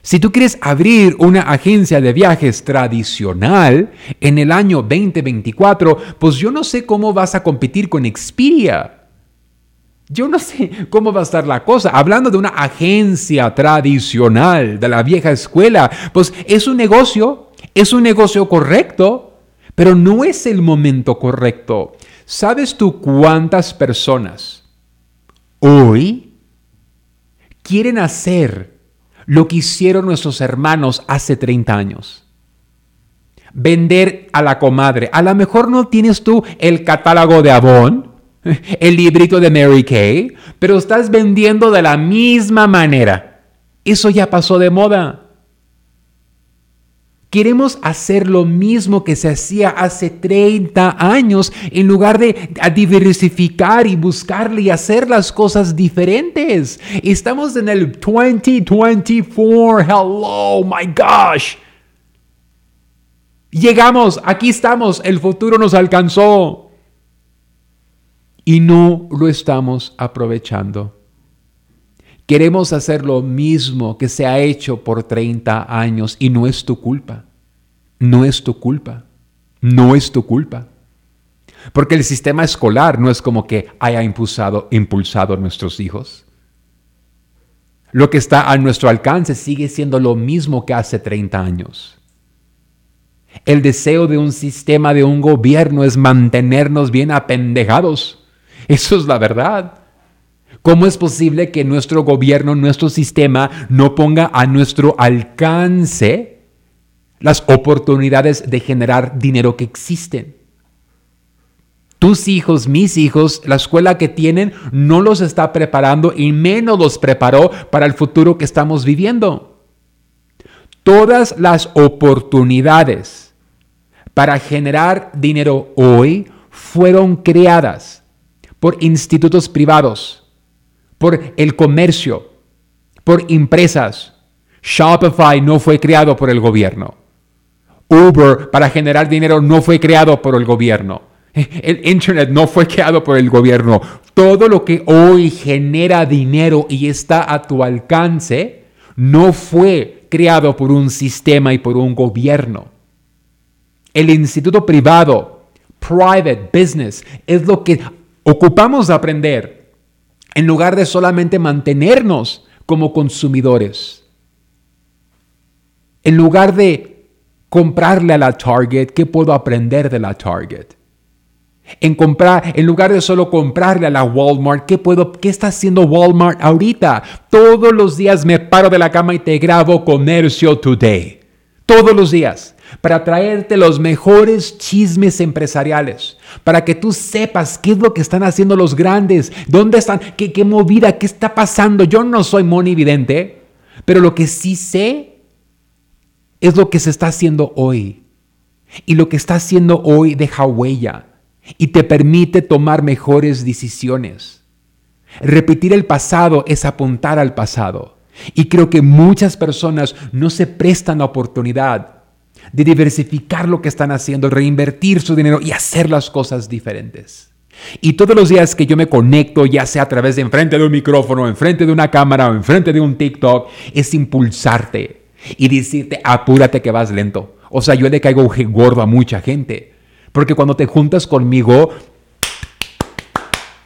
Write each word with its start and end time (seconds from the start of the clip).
Si 0.01 0.19
tú 0.19 0.31
quieres 0.31 0.57
abrir 0.61 1.15
una 1.19 1.41
agencia 1.41 2.01
de 2.01 2.11
viajes 2.13 2.63
tradicional 2.63 3.91
en 4.19 4.39
el 4.39 4.51
año 4.51 4.81
2024, 4.81 5.97
pues 6.17 6.35
yo 6.37 6.51
no 6.51 6.63
sé 6.63 6.85
cómo 6.85 7.13
vas 7.13 7.35
a 7.35 7.43
competir 7.43 7.87
con 7.87 8.05
Expedia. 8.05 8.97
Yo 10.09 10.27
no 10.27 10.39
sé 10.39 10.87
cómo 10.89 11.13
va 11.13 11.21
a 11.21 11.23
estar 11.23 11.47
la 11.47 11.63
cosa. 11.63 11.91
Hablando 11.91 12.29
de 12.29 12.37
una 12.37 12.49
agencia 12.49 13.53
tradicional 13.53 14.79
de 14.79 14.89
la 14.89 15.03
vieja 15.03 15.31
escuela, 15.31 15.89
pues 16.11 16.33
es 16.47 16.67
un 16.67 16.77
negocio 16.77 17.51
Es 17.73 17.93
un 17.93 18.03
negocio 18.03 18.49
correcto, 18.49 19.39
pero 19.75 19.95
no 19.95 20.23
es 20.23 20.45
el 20.45 20.61
momento 20.61 21.17
correcto. 21.17 21.93
¿Sabes 22.25 22.75
tú 22.75 22.99
cuántas 22.99 23.73
personas 23.73 24.63
hoy 25.59 26.33
quieren 27.61 27.97
hacer 27.97 28.70
lo 29.31 29.47
que 29.47 29.55
hicieron 29.55 30.07
nuestros 30.07 30.41
hermanos 30.41 31.03
hace 31.07 31.37
30 31.37 31.73
años? 31.73 32.25
Vender 33.53 34.27
a 34.33 34.41
la 34.41 34.59
comadre. 34.59 35.09
A 35.13 35.21
lo 35.21 35.33
mejor 35.35 35.71
no 35.71 35.87
tienes 35.87 36.21
tú 36.21 36.43
el 36.59 36.83
catálogo 36.83 37.41
de 37.41 37.49
Avon, 37.49 38.11
el 38.81 38.97
librito 38.97 39.39
de 39.39 39.49
Mary 39.49 39.85
Kay, 39.85 40.33
pero 40.59 40.77
estás 40.77 41.09
vendiendo 41.09 41.71
de 41.71 41.81
la 41.81 41.95
misma 41.95 42.67
manera. 42.67 43.45
Eso 43.85 44.09
ya 44.09 44.29
pasó 44.29 44.59
de 44.59 44.69
moda. 44.69 45.27
Queremos 47.31 47.79
hacer 47.81 48.29
lo 48.29 48.43
mismo 48.43 49.05
que 49.05 49.15
se 49.15 49.29
hacía 49.29 49.69
hace 49.69 50.09
30 50.09 50.97
años 50.99 51.53
en 51.71 51.87
lugar 51.87 52.19
de 52.19 52.49
diversificar 52.75 53.87
y 53.87 53.95
buscarle 53.95 54.63
y 54.63 54.69
hacer 54.69 55.09
las 55.09 55.31
cosas 55.31 55.73
diferentes. 55.73 56.81
Estamos 57.01 57.55
en 57.55 57.69
el 57.69 57.93
2024. 57.93 59.79
Hello, 59.79 60.61
my 60.65 60.93
gosh. 60.93 61.55
Llegamos, 63.49 64.19
aquí 64.25 64.49
estamos, 64.49 65.01
el 65.05 65.17
futuro 65.21 65.57
nos 65.57 65.73
alcanzó. 65.73 66.69
Y 68.43 68.59
no 68.59 69.07
lo 69.09 69.29
estamos 69.29 69.95
aprovechando. 69.97 71.00
Queremos 72.31 72.71
hacer 72.71 73.03
lo 73.03 73.21
mismo 73.21 73.97
que 73.97 74.07
se 74.07 74.25
ha 74.25 74.39
hecho 74.39 74.85
por 74.85 75.03
30 75.03 75.65
años 75.67 76.15
y 76.17 76.29
no 76.29 76.47
es 76.47 76.63
tu 76.63 76.79
culpa. 76.79 77.25
No 77.99 78.23
es 78.23 78.41
tu 78.41 78.57
culpa. 78.57 79.03
No 79.59 79.97
es 79.97 80.13
tu 80.13 80.25
culpa. 80.25 80.69
Porque 81.73 81.95
el 81.95 82.05
sistema 82.05 82.45
escolar 82.45 83.01
no 83.01 83.09
es 83.09 83.21
como 83.21 83.45
que 83.45 83.67
haya 83.81 84.01
impulsado, 84.01 84.69
impulsado 84.71 85.33
a 85.33 85.37
nuestros 85.37 85.81
hijos. 85.81 86.25
Lo 87.91 88.09
que 88.09 88.19
está 88.19 88.49
a 88.49 88.57
nuestro 88.57 88.87
alcance 88.87 89.35
sigue 89.35 89.67
siendo 89.67 89.99
lo 89.99 90.15
mismo 90.15 90.65
que 90.65 90.73
hace 90.73 90.99
30 90.99 91.37
años. 91.37 91.97
El 93.43 93.61
deseo 93.61 94.07
de 94.07 94.17
un 94.17 94.31
sistema, 94.31 94.93
de 94.93 95.03
un 95.03 95.19
gobierno, 95.19 95.83
es 95.83 95.97
mantenernos 95.97 96.91
bien 96.91 97.11
apendejados. 97.11 98.23
Eso 98.69 98.95
es 98.95 99.05
la 99.05 99.17
verdad. 99.17 99.80
¿Cómo 100.61 100.85
es 100.85 100.97
posible 100.97 101.49
que 101.49 101.63
nuestro 101.63 102.03
gobierno, 102.03 102.53
nuestro 102.53 102.89
sistema 102.89 103.49
no 103.69 103.95
ponga 103.95 104.29
a 104.31 104.45
nuestro 104.45 104.95
alcance 104.99 106.41
las 107.19 107.43
oportunidades 107.47 108.49
de 108.49 108.59
generar 108.59 109.17
dinero 109.17 109.57
que 109.57 109.63
existen? 109.63 110.35
Tus 111.97 112.27
hijos, 112.27 112.67
mis 112.67 112.97
hijos, 112.97 113.41
la 113.45 113.55
escuela 113.55 113.97
que 113.97 114.07
tienen 114.07 114.53
no 114.71 115.01
los 115.01 115.21
está 115.21 115.51
preparando 115.51 116.13
y 116.15 116.31
menos 116.31 116.77
los 116.77 116.99
preparó 116.99 117.49
para 117.71 117.87
el 117.87 117.93
futuro 117.93 118.37
que 118.37 118.45
estamos 118.45 118.85
viviendo. 118.85 119.65
Todas 120.83 121.35
las 121.39 121.69
oportunidades 121.73 123.33
para 124.13 124.37
generar 124.39 125.11
dinero 125.15 125.71
hoy 125.75 126.31
fueron 126.49 127.17
creadas 127.17 128.03
por 128.59 128.77
institutos 128.79 129.47
privados 129.47 130.20
por 131.01 131.33
el 131.35 131.55
comercio, 131.55 132.29
por 133.03 133.25
empresas. 133.27 134.13
Shopify 134.61 135.41
no 135.41 135.59
fue 135.59 135.79
creado 135.79 136.15
por 136.15 136.29
el 136.29 136.39
gobierno. 136.39 136.93
Uber 137.87 138.51
para 138.51 138.69
generar 138.69 139.09
dinero 139.09 139.41
no 139.41 139.63
fue 139.63 139.79
creado 139.79 140.21
por 140.21 140.35
el 140.35 140.45
gobierno. 140.45 141.01
El 141.33 141.89
Internet 141.89 142.29
no 142.29 142.45
fue 142.45 142.67
creado 142.67 143.03
por 143.03 143.17
el 143.17 143.31
gobierno. 143.31 143.81
Todo 144.13 144.47
lo 144.47 144.63
que 144.63 144.83
hoy 144.85 145.31
genera 145.31 146.05
dinero 146.05 146.67
y 146.69 146.87
está 146.87 147.33
a 147.33 147.41
tu 147.41 147.63
alcance 147.63 148.65
no 148.95 149.33
fue 149.33 150.05
creado 150.07 150.55
por 150.55 150.71
un 150.71 150.91
sistema 150.91 151.51
y 151.51 151.57
por 151.57 151.77
un 151.77 151.95
gobierno. 151.95 152.67
El 153.91 154.11
instituto 154.11 154.63
privado, 154.67 155.47
private 155.79 156.47
business, 156.53 157.03
es 157.25 157.47
lo 157.47 157.63
que 157.63 157.79
ocupamos 158.21 158.91
aprender 158.91 159.60
en 160.33 160.47
lugar 160.47 160.75
de 160.75 160.85
solamente 160.85 161.39
mantenernos 161.39 162.45
como 162.65 162.93
consumidores. 162.93 164.03
En 166.03 166.17
lugar 166.17 166.55
de 166.55 167.09
comprarle 167.49 168.13
a 168.13 168.17
la 168.17 168.31
Target, 168.31 168.87
¿qué 168.87 169.05
puedo 169.05 169.33
aprender 169.33 169.89
de 169.89 169.99
la 169.99 170.13
Target? 170.13 170.67
En 171.79 171.95
comprar, 171.95 172.53
en 172.55 172.65
lugar 172.65 172.91
de 172.91 173.01
solo 173.01 173.29
comprarle 173.29 173.87
a 173.87 173.91
la 173.91 174.03
Walmart, 174.03 174.65
¿qué 174.65 174.77
puedo, 174.77 175.11
qué 175.11 175.29
está 175.29 175.47
haciendo 175.47 175.83
Walmart 175.83 176.41
ahorita? 176.41 177.03
Todos 177.29 177.71
los 177.71 177.97
días 177.97 178.25
me 178.25 178.39
paro 178.39 178.69
de 178.69 178.79
la 178.79 178.89
cama 178.89 179.13
y 179.13 179.19
te 179.19 179.37
grabo 179.37 179.85
Comercio 179.85 180.57
Today. 180.57 181.19
Todos 181.65 181.95
los 181.95 182.11
días 182.11 182.55
para 182.79 183.03
traerte 183.03 183.57
los 183.57 183.79
mejores 183.79 184.57
chismes 184.57 185.19
empresariales, 185.19 186.17
para 186.43 186.63
que 186.63 186.75
tú 186.75 186.93
sepas 186.93 187.57
qué 187.57 187.71
es 187.71 187.77
lo 187.77 187.93
que 187.93 188.01
están 188.01 188.23
haciendo 188.23 188.55
los 188.55 188.75
grandes, 188.75 189.31
dónde 189.47 189.77
están, 189.77 189.99
qué, 190.15 190.31
qué 190.31 190.45
movida, 190.45 190.97
qué 190.97 191.05
está 191.05 191.35
pasando. 191.35 191.83
Yo 191.83 192.03
no 192.03 192.23
soy 192.23 192.43
monividente, 192.43 193.43
pero 193.83 193.99
lo 193.99 194.15
que 194.15 194.27
sí 194.27 194.55
sé 194.55 195.23
es 196.39 196.55
lo 196.55 196.69
que 196.69 196.79
se 196.79 196.89
está 196.89 197.07
haciendo 197.07 197.51
hoy. 197.55 198.03
Y 198.85 198.95
lo 198.95 199.09
que 199.09 199.17
está 199.17 199.35
haciendo 199.35 199.81
hoy 199.83 200.15
deja 200.15 200.45
huella 200.45 201.07
y 201.57 201.67
te 201.67 201.83
permite 201.83 202.41
tomar 202.41 202.83
mejores 202.83 203.43
decisiones. 203.43 204.43
Repetir 205.19 205.73
el 205.73 205.85
pasado 205.85 206.45
es 206.47 206.63
apuntar 206.63 207.19
al 207.19 207.33
pasado. 207.33 207.97
Y 208.33 208.45
creo 208.45 208.69
que 208.69 208.81
muchas 208.81 209.35
personas 209.35 209.95
no 210.11 210.29
se 210.29 210.47
prestan 210.47 210.99
la 210.99 211.05
oportunidad 211.05 212.00
de 212.51 212.63
diversificar 212.63 213.47
lo 213.47 213.61
que 213.61 213.69
están 213.69 213.91
haciendo, 213.91 214.29
reinvertir 214.29 215.01
su 215.01 215.15
dinero 215.15 215.39
y 215.41 215.51
hacer 215.51 215.89
las 215.89 216.09
cosas 216.09 216.49
diferentes. 216.49 217.31
Y 217.81 217.93
todos 217.93 218.15
los 218.15 218.29
días 218.29 218.55
que 218.55 218.65
yo 218.65 218.77
me 218.77 218.87
conecto, 218.87 219.45
ya 219.45 219.65
sea 219.65 219.83
a 219.83 219.89
través 219.89 220.15
de 220.15 220.21
enfrente 220.21 220.57
de 220.57 220.65
un 220.65 220.71
micrófono, 220.71 221.27
enfrente 221.27 221.65
de 221.65 221.71
una 221.71 221.91
cámara 221.91 222.29
o 222.29 222.33
enfrente 222.33 222.73
de 222.73 222.81
un 222.81 222.95
TikTok, 222.95 223.49
es 223.73 223.93
impulsarte 223.93 225.01
y 225.37 225.47
decirte, 225.47 225.99
apúrate 226.03 226.61
que 226.61 226.71
vas 226.71 226.91
lento. 226.91 227.35
O 227.49 227.61
sea, 227.61 227.75
yo 227.75 227.89
le 227.89 228.01
caigo 228.01 228.31
gordo 228.49 228.81
a 228.81 228.85
mucha 228.85 229.21
gente. 229.21 229.73
Porque 230.11 230.35
cuando 230.35 230.55
te 230.55 230.65
juntas 230.65 231.07
conmigo, 231.07 231.69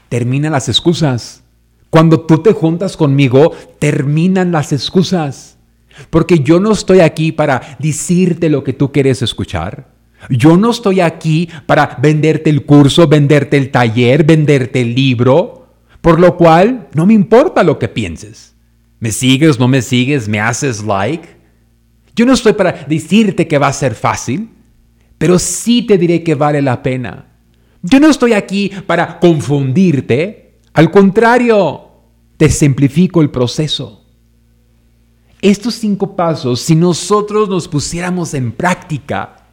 terminan 0.09 0.51
las 0.51 0.69
excusas. 0.69 1.43
Cuando 1.89 2.21
tú 2.21 2.39
te 2.39 2.51
juntas 2.51 2.97
conmigo, 2.97 3.53
terminan 3.79 4.51
las 4.51 4.73
excusas. 4.73 5.54
Porque 6.09 6.39
yo 6.39 6.59
no 6.59 6.71
estoy 6.71 6.99
aquí 6.99 7.31
para 7.31 7.77
decirte 7.79 8.49
lo 8.49 8.63
que 8.63 8.73
tú 8.73 8.91
quieres 8.91 9.21
escuchar. 9.21 9.93
Yo 10.29 10.57
no 10.57 10.71
estoy 10.71 11.01
aquí 11.01 11.49
para 11.65 11.97
venderte 12.01 12.49
el 12.49 12.65
curso, 12.65 13.07
venderte 13.07 13.57
el 13.57 13.71
taller, 13.71 14.23
venderte 14.23 14.81
el 14.81 14.95
libro. 14.95 15.67
Por 16.01 16.19
lo 16.19 16.37
cual, 16.37 16.89
no 16.93 17.05
me 17.05 17.13
importa 17.13 17.63
lo 17.63 17.79
que 17.79 17.87
pienses. 17.87 18.55
¿Me 18.99 19.11
sigues, 19.11 19.59
no 19.59 19.67
me 19.67 19.81
sigues, 19.81 20.27
me 20.27 20.39
haces 20.39 20.83
like? 20.83 21.27
Yo 22.15 22.25
no 22.25 22.33
estoy 22.33 22.53
para 22.53 22.85
decirte 22.87 23.47
que 23.47 23.57
va 23.57 23.67
a 23.67 23.73
ser 23.73 23.93
fácil, 23.93 24.49
pero 25.17 25.37
sí 25.37 25.81
te 25.81 25.97
diré 25.97 26.23
que 26.23 26.35
vale 26.35 26.61
la 26.61 26.81
pena. 26.81 27.33
Yo 27.81 27.99
no 27.99 28.09
estoy 28.09 28.33
aquí 28.33 28.71
para 28.87 29.19
confundirte. 29.19 30.59
Al 30.73 30.89
contrario, 30.91 31.89
te 32.37 32.49
simplifico 32.49 33.21
el 33.21 33.29
proceso. 33.29 34.04
Estos 35.45 35.75
cinco 35.75 36.15
pasos, 36.15 36.59
si 36.59 36.75
nosotros 36.75 37.47
nos 37.47 37.67
pusiéramos 37.67 38.33
en 38.33 38.51
práctica, 38.51 39.45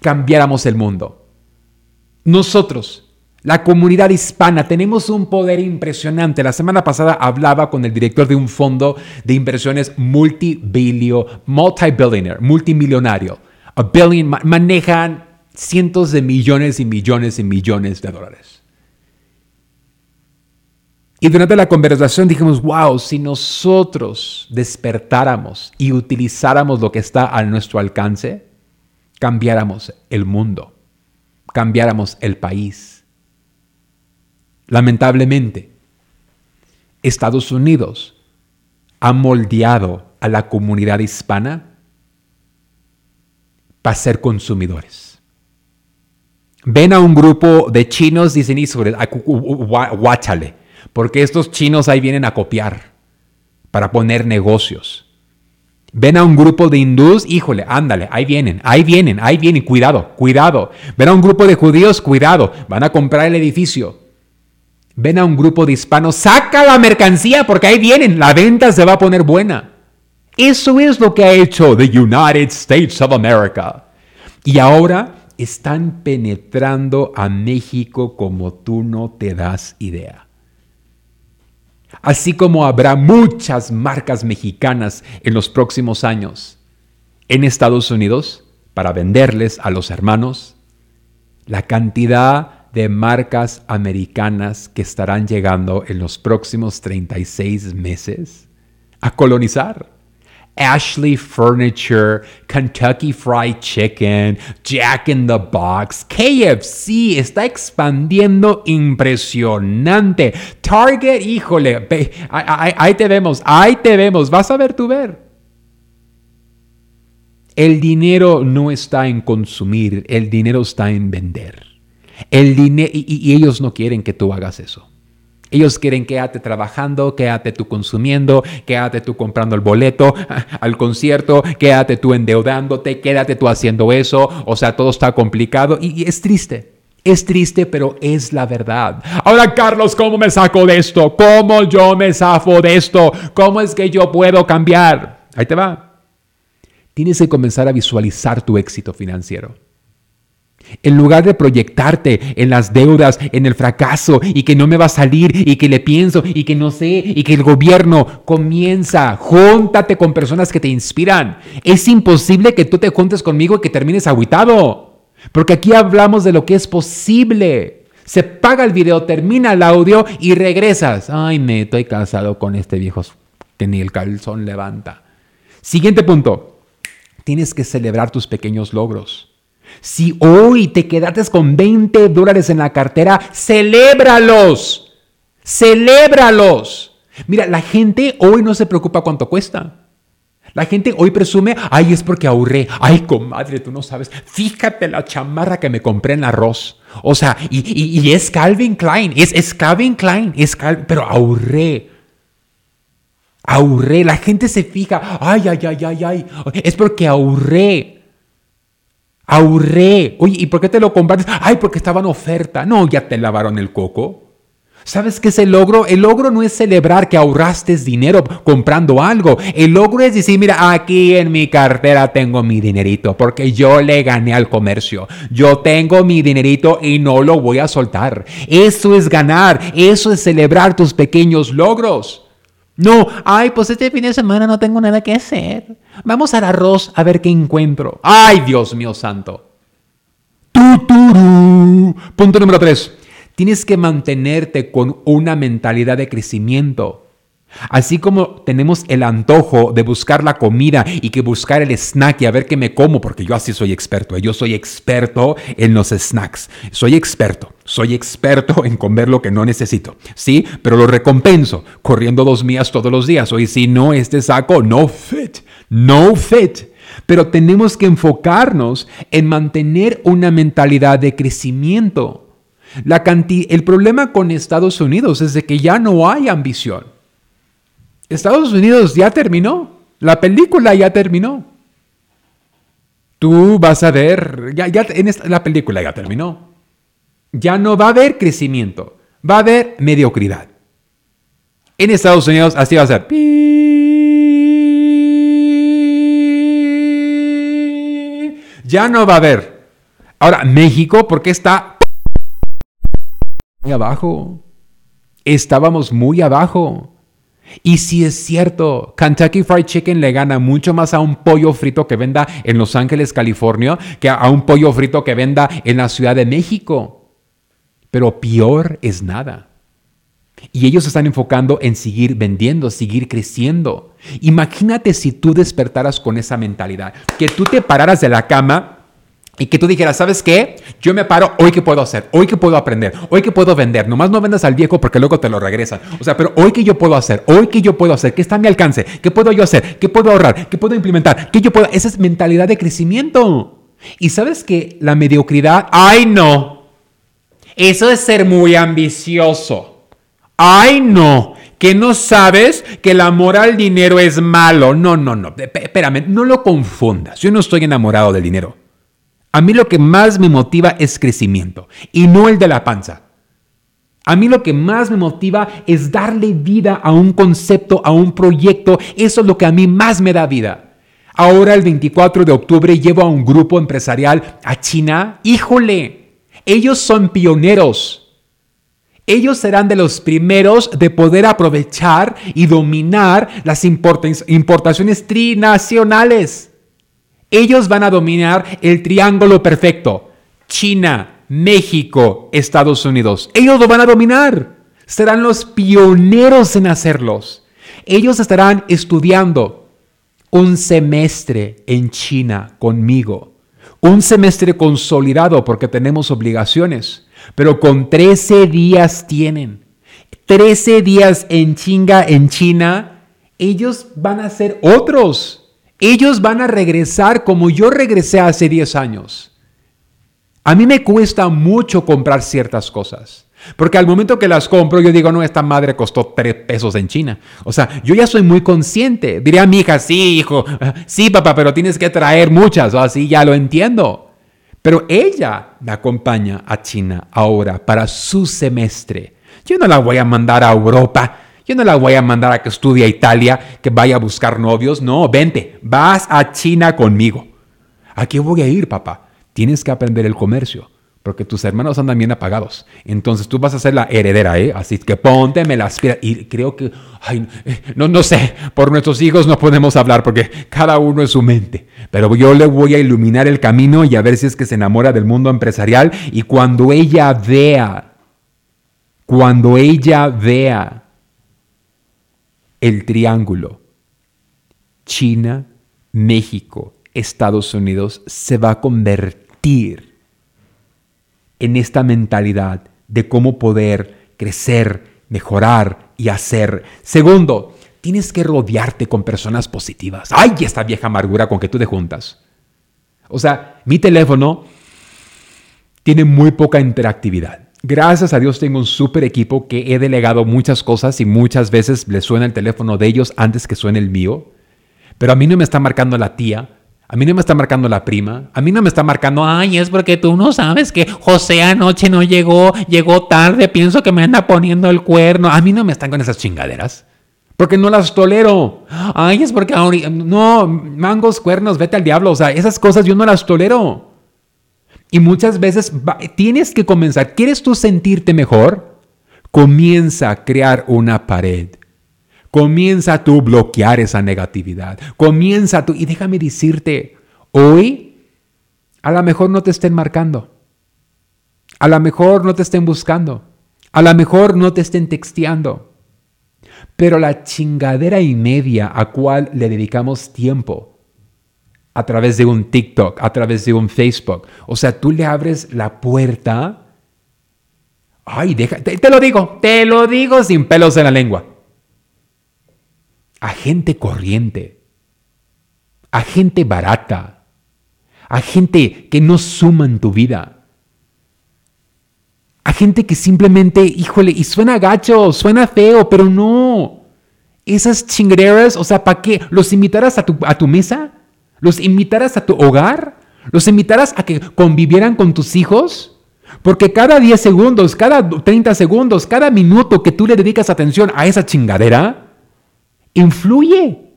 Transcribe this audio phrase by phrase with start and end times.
[0.00, 1.26] cambiáramos el mundo.
[2.22, 3.10] Nosotros,
[3.42, 6.44] la comunidad hispana, tenemos un poder impresionante.
[6.44, 13.40] La semana pasada hablaba con el director de un fondo de inversiones multibilio, multimillonario.
[13.74, 18.62] A billion, manejan cientos de millones y millones y millones de dólares.
[21.26, 27.42] Y durante la conversación dijimos, wow, si nosotros despertáramos y utilizáramos lo que está a
[27.42, 28.46] nuestro alcance,
[29.18, 30.78] cambiáramos el mundo,
[31.52, 33.02] cambiáramos el país.
[34.68, 35.72] Lamentablemente,
[37.02, 38.14] Estados Unidos
[39.00, 41.74] ha moldeado a la comunidad hispana
[43.82, 45.18] para ser consumidores.
[46.64, 48.64] Ven a un grupo de chinos, dicen,
[49.98, 50.65] guáchale,
[50.96, 52.94] porque estos chinos ahí vienen a copiar
[53.70, 55.04] para poner negocios.
[55.92, 60.14] Ven a un grupo de hindús, híjole, ándale, ahí vienen, ahí vienen, ahí vienen, cuidado,
[60.16, 60.70] cuidado.
[60.96, 63.98] Ven a un grupo de judíos, cuidado, van a comprar el edificio.
[64.94, 68.86] Ven a un grupo de hispanos, saca la mercancía porque ahí vienen, la venta se
[68.86, 69.72] va a poner buena.
[70.34, 73.84] Eso es lo que ha hecho the United States of America.
[74.44, 80.25] Y ahora están penetrando a México como tú no te das idea.
[82.02, 86.58] Así como habrá muchas marcas mexicanas en los próximos años
[87.28, 90.56] en Estados Unidos para venderles a los hermanos,
[91.46, 98.48] la cantidad de marcas americanas que estarán llegando en los próximos 36 meses
[99.00, 99.95] a colonizar.
[100.56, 110.32] Ashley Furniture, Kentucky Fried Chicken, Jack in the Box, KFC está expandiendo impresionante.
[110.62, 111.86] Target, híjole,
[112.30, 115.26] ahí, te vemos, ahí te vemos, vas a ver tu ver.
[117.54, 121.64] El dinero no está en consumir, el dinero está en vender.
[122.30, 124.88] El dinero y ellos no quieren que tú hagas eso.
[125.50, 130.14] Ellos quieren quédate trabajando, quédate tú consumiendo, quédate tú comprando el boleto
[130.60, 134.28] al concierto, quédate tú endeudándote, quédate tú haciendo eso.
[134.44, 136.74] O sea, todo está complicado y, es triste.
[137.04, 139.00] Es triste, pero es la verdad.
[139.24, 141.14] Ahora, Carlos, ¿cómo me saco de esto?
[141.14, 143.12] ¿Cómo yo me zafo de esto?
[143.32, 145.28] ¿Cómo es que yo puedo cambiar?
[145.36, 146.00] Ahí te va.
[146.94, 149.54] Tienes que comenzar a visualizar tu éxito financiero.
[150.82, 154.86] En lugar de proyectarte en las deudas, en el fracaso y que no me va
[154.86, 159.16] a salir y que le pienso y que no sé y que el gobierno comienza,
[159.16, 161.38] júntate con personas que te inspiran.
[161.64, 165.00] Es imposible que tú te juntes conmigo y que termines aguitado,
[165.32, 167.84] porque aquí hablamos de lo que es posible.
[168.04, 171.10] Se paga el video, termina el audio y regresas.
[171.10, 173.02] Ay, me estoy casado con este viejo
[173.56, 175.02] que ni el calzón levanta.
[175.60, 176.60] Siguiente punto.
[177.24, 179.35] Tienes que celebrar tus pequeños logros.
[179.80, 184.92] Si hoy te quedaste con 20 dólares en la cartera, celébralos.
[185.44, 186.96] Celébralos.
[187.26, 189.86] Mira, la gente hoy no se preocupa cuánto cuesta.
[190.56, 192.66] La gente hoy presume, ay, es porque ahorré.
[192.80, 194.10] Ay, comadre, tú no sabes.
[194.24, 196.80] Fíjate la chamarra que me compré en arroz.
[197.02, 199.12] O sea, y, es Calvin Klein.
[199.16, 200.32] Es, Calvin Klein.
[200.34, 200.56] Es
[200.88, 201.90] pero ahorré.
[203.42, 204.02] Ahorré.
[204.02, 206.26] La gente se fija, ay, ay, ay, ay, ay.
[206.64, 207.95] Es porque ahorré.
[209.26, 210.16] Ahorré.
[210.18, 211.30] Oye, ¿y por qué te lo compraste?
[211.40, 212.64] Ay, porque estaba en oferta.
[212.64, 214.22] No, ya te lavaron el coco.
[214.86, 215.84] ¿Sabes qué es el logro?
[215.84, 219.36] El logro no es celebrar que ahorraste dinero comprando algo.
[219.52, 224.04] El logro es decir, mira, aquí en mi cartera tengo mi dinerito porque yo le
[224.04, 225.08] gané al comercio.
[225.32, 228.24] Yo tengo mi dinerito y no lo voy a soltar.
[228.46, 229.60] Eso es ganar.
[229.74, 232.25] Eso es celebrar tus pequeños logros.
[232.76, 235.76] No, ay, pues este fin de semana no tengo nada que hacer.
[236.04, 238.00] Vamos al arroz a ver qué encuentro.
[238.02, 239.50] Ay, Dios mío santo.
[242.16, 242.92] Punto número tres.
[243.34, 247.05] Tienes que mantenerte con una mentalidad de crecimiento.
[247.70, 252.26] Así como tenemos el antojo de buscar la comida y que buscar el snack y
[252.26, 254.20] a ver qué me como, porque yo así soy experto, ¿eh?
[254.20, 259.44] yo soy experto en los snacks, soy experto, soy experto en comer lo que no
[259.44, 260.44] necesito, ¿sí?
[260.62, 263.32] Pero lo recompenso corriendo dos millas todos los días.
[263.32, 265.38] Hoy si no, este saco no fit,
[265.68, 266.76] no fit.
[267.04, 272.26] Pero tenemos que enfocarnos en mantener una mentalidad de crecimiento.
[272.84, 276.95] La el problema con Estados Unidos es de que ya no hay ambición.
[278.08, 279.76] Estados Unidos ya terminó.
[279.98, 281.44] La película ya terminó.
[283.18, 286.50] Tú vas a ver, ya, ya en la película ya terminó.
[287.32, 290.48] Ya no va a haber crecimiento, va a haber mediocridad.
[291.78, 293.06] En Estados Unidos así va a ser.
[298.64, 299.68] Ya no va a haber.
[300.18, 301.76] Ahora, México, ¿por qué está
[303.62, 304.42] muy abajo?
[305.24, 306.95] Estábamos muy abajo.
[307.62, 311.86] Y si es cierto, Kentucky Fried Chicken le gana mucho más a un pollo frito
[311.86, 315.88] que venda en Los Ángeles, California, que a un pollo frito que venda en la
[315.88, 317.12] Ciudad de México.
[317.90, 319.50] Pero peor es nada.
[320.52, 323.94] Y ellos están enfocando en seguir vendiendo, seguir creciendo.
[324.20, 328.75] Imagínate si tú despertaras con esa mentalidad, que tú te pararas de la cama
[329.38, 330.56] y que tú dijeras, ¿sabes qué?
[330.80, 333.88] Yo me paro, hoy qué puedo hacer, hoy qué puedo aprender, hoy qué puedo vender.
[333.88, 335.80] Nomás no vendas al viejo porque luego te lo regresan.
[336.00, 338.36] O sea, pero hoy qué yo puedo hacer, hoy qué yo puedo hacer, qué está
[338.36, 341.52] a mi alcance, qué puedo yo hacer, qué puedo ahorrar, qué puedo implementar, qué yo
[341.52, 341.68] puedo.
[341.72, 343.58] Esa es mentalidad de crecimiento.
[343.98, 346.68] Y sabes que la mediocridad, ay no,
[347.56, 349.88] eso es ser muy ambicioso.
[350.38, 354.74] Ay no, que no sabes que el amor al dinero es malo.
[354.74, 357.20] No, no, no, espérame, no lo confundas.
[357.20, 358.65] Yo no estoy enamorado del dinero.
[359.36, 363.02] A mí lo que más me motiva es crecimiento y no el de la panza.
[364.06, 368.14] A mí lo que más me motiva es darle vida a un concepto, a un
[368.14, 368.78] proyecto.
[368.96, 370.78] Eso es lo que a mí más me da vida.
[371.12, 375.20] Ahora el 24 de octubre llevo a un grupo empresarial a China.
[375.22, 378.16] Híjole, ellos son pioneros.
[379.04, 386.55] Ellos serán de los primeros de poder aprovechar y dominar las importaciones trinacionales.
[387.30, 390.10] Ellos van a dominar el triángulo perfecto.
[390.48, 393.30] China, México, Estados Unidos.
[393.34, 394.56] Ellos lo van a dominar.
[394.86, 397.44] Serán los pioneros en hacerlos.
[397.84, 399.68] Ellos estarán estudiando
[400.30, 403.34] un semestre en China conmigo.
[403.80, 407.06] Un semestre consolidado porque tenemos obligaciones.
[407.34, 409.64] Pero con 13 días tienen.
[410.26, 413.04] 13 días en chinga en China.
[413.38, 415.45] Ellos van a ser otros.
[415.78, 419.32] Ellos van a regresar como yo regresé hace 10 años.
[420.44, 423.26] A mí me cuesta mucho comprar ciertas cosas.
[423.56, 426.88] Porque al momento que las compro, yo digo, no, esta madre costó tres pesos en
[426.88, 427.18] China.
[427.44, 429.20] O sea, yo ya soy muy consciente.
[429.20, 430.44] Diría a mi hija, sí, hijo,
[430.86, 432.74] sí, papá, pero tienes que traer muchas.
[432.74, 434.10] O así, ya lo entiendo.
[434.62, 439.16] Pero ella me acompaña a China ahora para su semestre.
[439.44, 441.18] Yo no la voy a mandar a Europa.
[441.46, 444.38] Yo no la voy a mandar a que estudie a Italia, que vaya a buscar
[444.38, 444.82] novios.
[444.82, 447.26] No, vente, vas a China conmigo.
[447.94, 449.06] ¿A qué voy a ir, papá?
[449.36, 450.70] tienes que aprender el comercio,
[451.02, 452.64] porque tus hermanos andan bien apagados.
[452.86, 454.50] Entonces tú vas a ser la heredera, ¿eh?
[454.56, 457.28] Así que ponte, me las Y creo que, ay,
[457.74, 461.66] no, no sé, por nuestros hijos no podemos hablar porque cada uno es su mente.
[461.90, 464.54] Pero yo le voy a iluminar el camino y a ver si es que se
[464.54, 465.92] enamora del mundo empresarial.
[466.12, 467.92] Y cuando ella vea,
[469.04, 470.85] cuando ella vea
[472.60, 473.60] el triángulo,
[474.84, 475.46] China,
[475.92, 479.96] México, Estados Unidos, se va a convertir
[481.38, 486.64] en esta mentalidad de cómo poder crecer, mejorar y hacer.
[486.82, 490.10] Segundo, tienes que rodearte con personas positivas.
[490.12, 492.20] ¡Ay, esta vieja amargura con que tú te juntas!
[493.08, 494.44] O sea, mi teléfono
[495.82, 497.45] tiene muy poca interactividad.
[497.68, 501.88] Gracias a Dios tengo un súper equipo que he delegado muchas cosas y muchas veces
[501.88, 504.30] le suena el teléfono de ellos antes que suene el mío.
[504.98, 506.48] Pero a mí no me está marcando la tía,
[506.86, 508.30] a mí no me está marcando la prima.
[508.34, 511.90] A mí no me está marcando, ay, es porque tú no sabes que José anoche
[511.90, 515.28] no llegó, llegó tarde, pienso que me anda poniendo el cuerno.
[515.28, 516.86] A mí no me están con esas chingaderas.
[517.36, 518.64] Porque no las tolero.
[518.70, 522.12] Ay, es porque ahorita, no, mangos, cuernos, vete al diablo.
[522.12, 523.85] O sea, esas cosas yo no las tolero.
[524.90, 525.72] Y muchas veces
[526.16, 527.14] tienes que comenzar.
[527.14, 528.80] ¿Quieres tú sentirte mejor?
[529.30, 531.48] Comienza a crear una pared
[532.36, 534.78] Comienza tú a bloquear esa negatividad.
[534.98, 535.72] Comienza tú.
[535.72, 536.98] Y déjame decirte,
[537.30, 538.10] hoy
[538.82, 540.34] a lo mejor no te estén marcando.
[541.58, 543.24] A lo mejor no te estén buscando.
[543.72, 545.72] A lo mejor no te estén texteando.
[546.76, 550.75] Pero la chingadera y media a cual le dedicamos tiempo
[551.76, 554.26] a través de un TikTok, a través de un Facebook.
[554.46, 556.66] O sea, tú le abres la puerta.
[558.04, 561.36] Ay, deja, te lo digo, te lo digo sin pelos en la lengua
[563.20, 564.62] a gente corriente,
[565.90, 567.26] a gente barata,
[568.08, 570.46] a gente que no suma en tu vida,
[572.44, 576.84] a gente que simplemente, híjole, y suena gacho, suena feo, pero no.
[577.44, 579.20] Esas chingaderas, o sea, ¿para qué?
[579.30, 580.92] ¿Los invitarás a tu, a tu mesa?
[581.40, 582.98] ¿Los invitarás a tu hogar?
[583.30, 585.96] ¿Los invitarás a que convivieran con tus hijos?
[586.42, 591.06] Porque cada 10 segundos, cada 30 segundos, cada minuto que tú le dedicas atención a
[591.06, 592.06] esa chingadera,
[592.94, 593.92] influye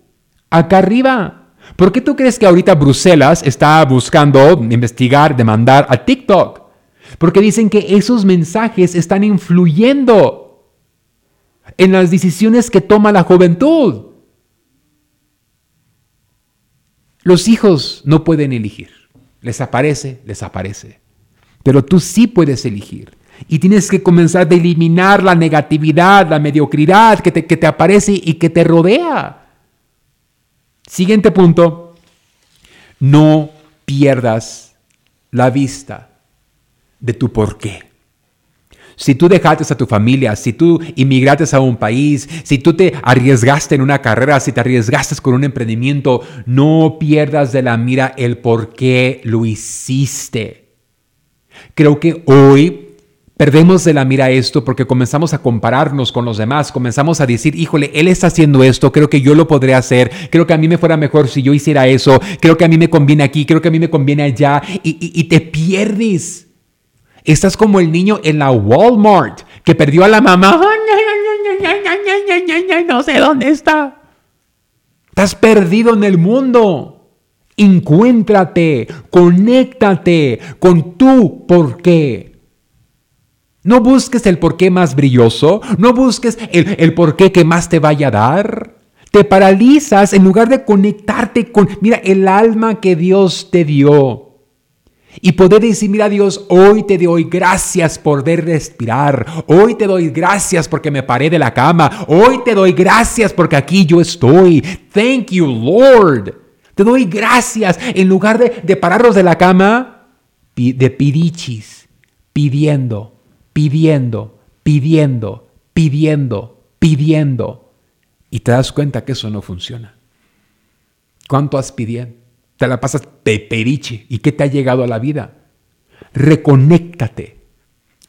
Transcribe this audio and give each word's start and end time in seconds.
acá 0.50 0.80
arriba. 0.80 1.48
¿Por 1.76 1.92
qué 1.92 2.02
tú 2.02 2.16
crees 2.16 2.40
que 2.40 2.46
ahorita 2.46 2.76
Bruselas 2.76 3.44
está 3.44 3.84
buscando 3.86 4.54
investigar, 4.64 5.36
demandar 5.36 5.86
a 5.90 5.98
TikTok? 5.98 6.62
Porque 7.18 7.42
dicen 7.42 7.70
que 7.70 7.96
esos 7.96 8.26
mensajes 8.26 8.96
están 8.96 9.24
influyendo 9.24 10.68
en 11.78 11.92
las 11.92 12.12
decisiones 12.12 12.70
que 12.70 12.82
toma 12.82 13.12
la 13.12 13.24
juventud. 13.24 14.09
Los 17.24 17.48
hijos 17.48 18.02
no 18.06 18.24
pueden 18.24 18.54
elegir. 18.54 18.90
Les 19.42 19.62
aparece, 19.62 20.22
les 20.26 20.44
aparece. 20.44 21.00
Pero 21.64 21.84
tú 21.84 22.00
sí 22.00 22.28
puedes 22.28 22.66
elegir. 22.66 23.18
Y 23.48 23.60
tienes 23.60 23.90
que 23.90 24.04
comenzar 24.04 24.48
a 24.50 24.56
eliminar 24.56 25.24
la 25.24 25.36
negatividad, 25.36 26.30
la 26.30 26.40
mediocridad 26.40 27.20
que 27.20 27.32
te, 27.32 27.46
que 27.46 27.58
te 27.58 27.68
aparece 27.68 28.14
y 28.14 28.34
que 28.34 28.50
te 28.50 28.64
rodea. 28.64 29.48
Siguiente 30.86 31.32
punto, 31.32 31.96
no 33.00 33.50
pierdas 33.86 34.76
la 35.32 35.50
vista 35.50 36.10
de 37.00 37.14
tu 37.14 37.32
porqué. 37.32 37.89
Si 39.00 39.16
tú 39.16 39.30
dejaste 39.30 39.74
a 39.74 39.78
tu 39.78 39.86
familia, 39.86 40.36
si 40.36 40.52
tú 40.52 40.78
inmigraste 40.96 41.56
a 41.56 41.62
un 41.62 41.78
país, 41.78 42.28
si 42.44 42.58
tú 42.58 42.76
te 42.76 42.94
arriesgaste 43.02 43.76
en 43.76 43.82
una 43.82 44.02
carrera, 44.02 44.42
si 44.42 44.52
te 44.52 44.60
arriesgaste 44.60 45.16
con 45.22 45.36
un 45.36 45.46
emprendimiento, 45.46 46.22
no 46.46 46.98
pierdas 47.00 47.54
de 47.54 47.62
la 47.62 47.78
mira 47.78 48.14
el 48.18 48.40
por 48.40 48.74
qué 48.74 49.22
lo 49.24 49.46
hiciste. 49.46 50.76
Creo 51.76 52.00
que 52.02 52.24
hoy 52.26 52.88
Perdemos 53.40 53.86
de 53.86 53.94
la 53.94 54.04
mira 54.04 54.30
esto 54.32 54.66
porque 54.66 54.86
comenzamos 54.86 55.34
a 55.34 55.38
compararnos 55.38 56.12
con 56.12 56.26
los 56.26 56.38
demás, 56.38 56.74
comenzamos 56.74 57.22
a 57.22 57.26
decir, 57.26 57.56
híjole, 57.56 57.90
él 57.94 58.10
está 58.10 58.28
haciendo 58.28 58.66
esto, 58.66 58.92
creo 58.92 59.10
que 59.10 59.22
yo 59.22 59.34
lo 59.34 59.48
podré 59.48 59.76
hacer, 59.76 60.12
creo 60.30 60.46
que 60.46 60.54
a 60.54 60.58
mí 60.58 60.68
me 60.68 60.78
fuera 60.78 60.98
mejor 60.98 61.30
si 61.30 61.42
yo 61.42 61.54
hiciera 61.54 61.88
eso, 61.88 62.20
creo 62.42 62.58
que 62.58 62.66
a 62.66 62.68
mí 62.68 62.78
me 62.78 62.90
conviene 62.90 63.24
aquí, 63.24 63.46
creo 63.46 63.62
que 63.62 63.70
a 63.70 63.72
mí 63.72 63.80
me 63.80 63.90
conviene 63.90 64.24
allá, 64.24 64.62
y, 64.84 65.24
te 65.24 65.40
pierdes. 65.40 66.49
Estás 67.30 67.56
como 67.56 67.80
el 67.80 67.92
niño 67.92 68.20
en 68.24 68.40
la 68.40 68.50
Walmart 68.50 69.42
que 69.64 69.76
perdió 69.76 70.04
a 70.04 70.08
la 70.08 70.20
mamá. 70.20 70.60
No 72.88 73.04
sé 73.04 73.20
dónde 73.20 73.50
está. 73.50 74.02
Estás 75.10 75.36
perdido 75.36 75.94
en 75.94 76.04
el 76.04 76.18
mundo. 76.18 77.12
Encuéntrate, 77.56 78.88
conéctate 79.12 80.40
con 80.58 80.98
tu 80.98 81.46
por 81.46 81.80
qué. 81.84 82.40
No 83.62 83.82
busques 83.82 84.26
el 84.26 84.40
porqué 84.40 84.72
más 84.72 84.96
brilloso, 84.96 85.62
no 85.78 85.94
busques 85.94 86.40
el, 86.52 86.78
el 86.80 86.96
porqué 86.96 87.32
que 87.32 87.46
más 87.46 87.70
te 87.70 87.78
vaya 87.78 88.08
a 88.08 88.12
dar. 88.12 88.78
Te 89.12 89.24
paralizas 89.24 90.14
en 90.14 90.24
lugar 90.24 90.50
de 90.50 90.66
conectarte 90.66 91.52
con, 91.52 91.70
mira, 91.82 91.98
el 91.98 92.28
alma 92.28 92.80
que 92.80 92.96
Dios 92.96 93.50
te 93.52 93.66
dio. 93.66 94.29
Y 95.22 95.34
poder 95.34 95.62
decir, 95.62 95.90
mira 95.90 96.10
Dios, 96.10 96.46
hoy 96.50 96.84
te 96.84 96.98
doy 96.98 97.26
gracias 97.26 98.00
por 98.00 98.24
ver 98.24 98.46
respirar. 98.46 99.26
Hoy 99.48 99.76
te 99.76 99.88
doy 99.88 100.10
gracias 100.10 100.68
porque 100.68 100.92
me 100.92 101.04
paré 101.04 101.30
de 101.30 101.40
la 101.40 101.54
cama. 101.54 102.06
Hoy 102.08 102.42
te 102.44 102.54
doy 102.54 102.74
gracias 102.74 103.34
porque 103.34 103.56
aquí 103.56 103.86
yo 103.86 104.02
estoy. 104.02 104.62
Thank 104.94 105.32
you, 105.32 105.46
Lord. 105.46 106.36
Te 106.76 106.84
doy 106.84 107.06
gracias. 107.06 107.78
En 107.94 108.08
lugar 108.08 108.38
de, 108.38 108.62
de 108.64 108.76
pararnos 108.76 109.16
de 109.16 109.24
la 109.24 109.38
cama, 109.38 110.08
de 110.56 110.90
pidichis, 110.90 111.88
pidiendo 112.34 113.20
pidiendo, 113.60 114.40
pidiendo, 114.64 115.50
pidiendo, 115.74 116.64
pidiendo. 116.80 117.74
Y 118.30 118.40
te 118.40 118.52
das 118.52 118.72
cuenta 118.72 119.04
que 119.04 119.12
eso 119.12 119.30
no 119.30 119.42
funciona. 119.42 119.98
¿Cuánto 121.28 121.58
has 121.58 121.72
pidiendo? 121.74 122.16
Te 122.60 122.68
la 122.68 122.82
pasas 122.82 123.08
peperiche. 123.24 124.06
¿Y 124.10 124.20
qué 124.20 124.34
te 124.34 124.44
ha 124.44 124.48
llegado 124.48 124.84
a 124.84 124.88
la 124.88 125.00
vida? 125.00 125.46
Reconéctate. 126.14 127.40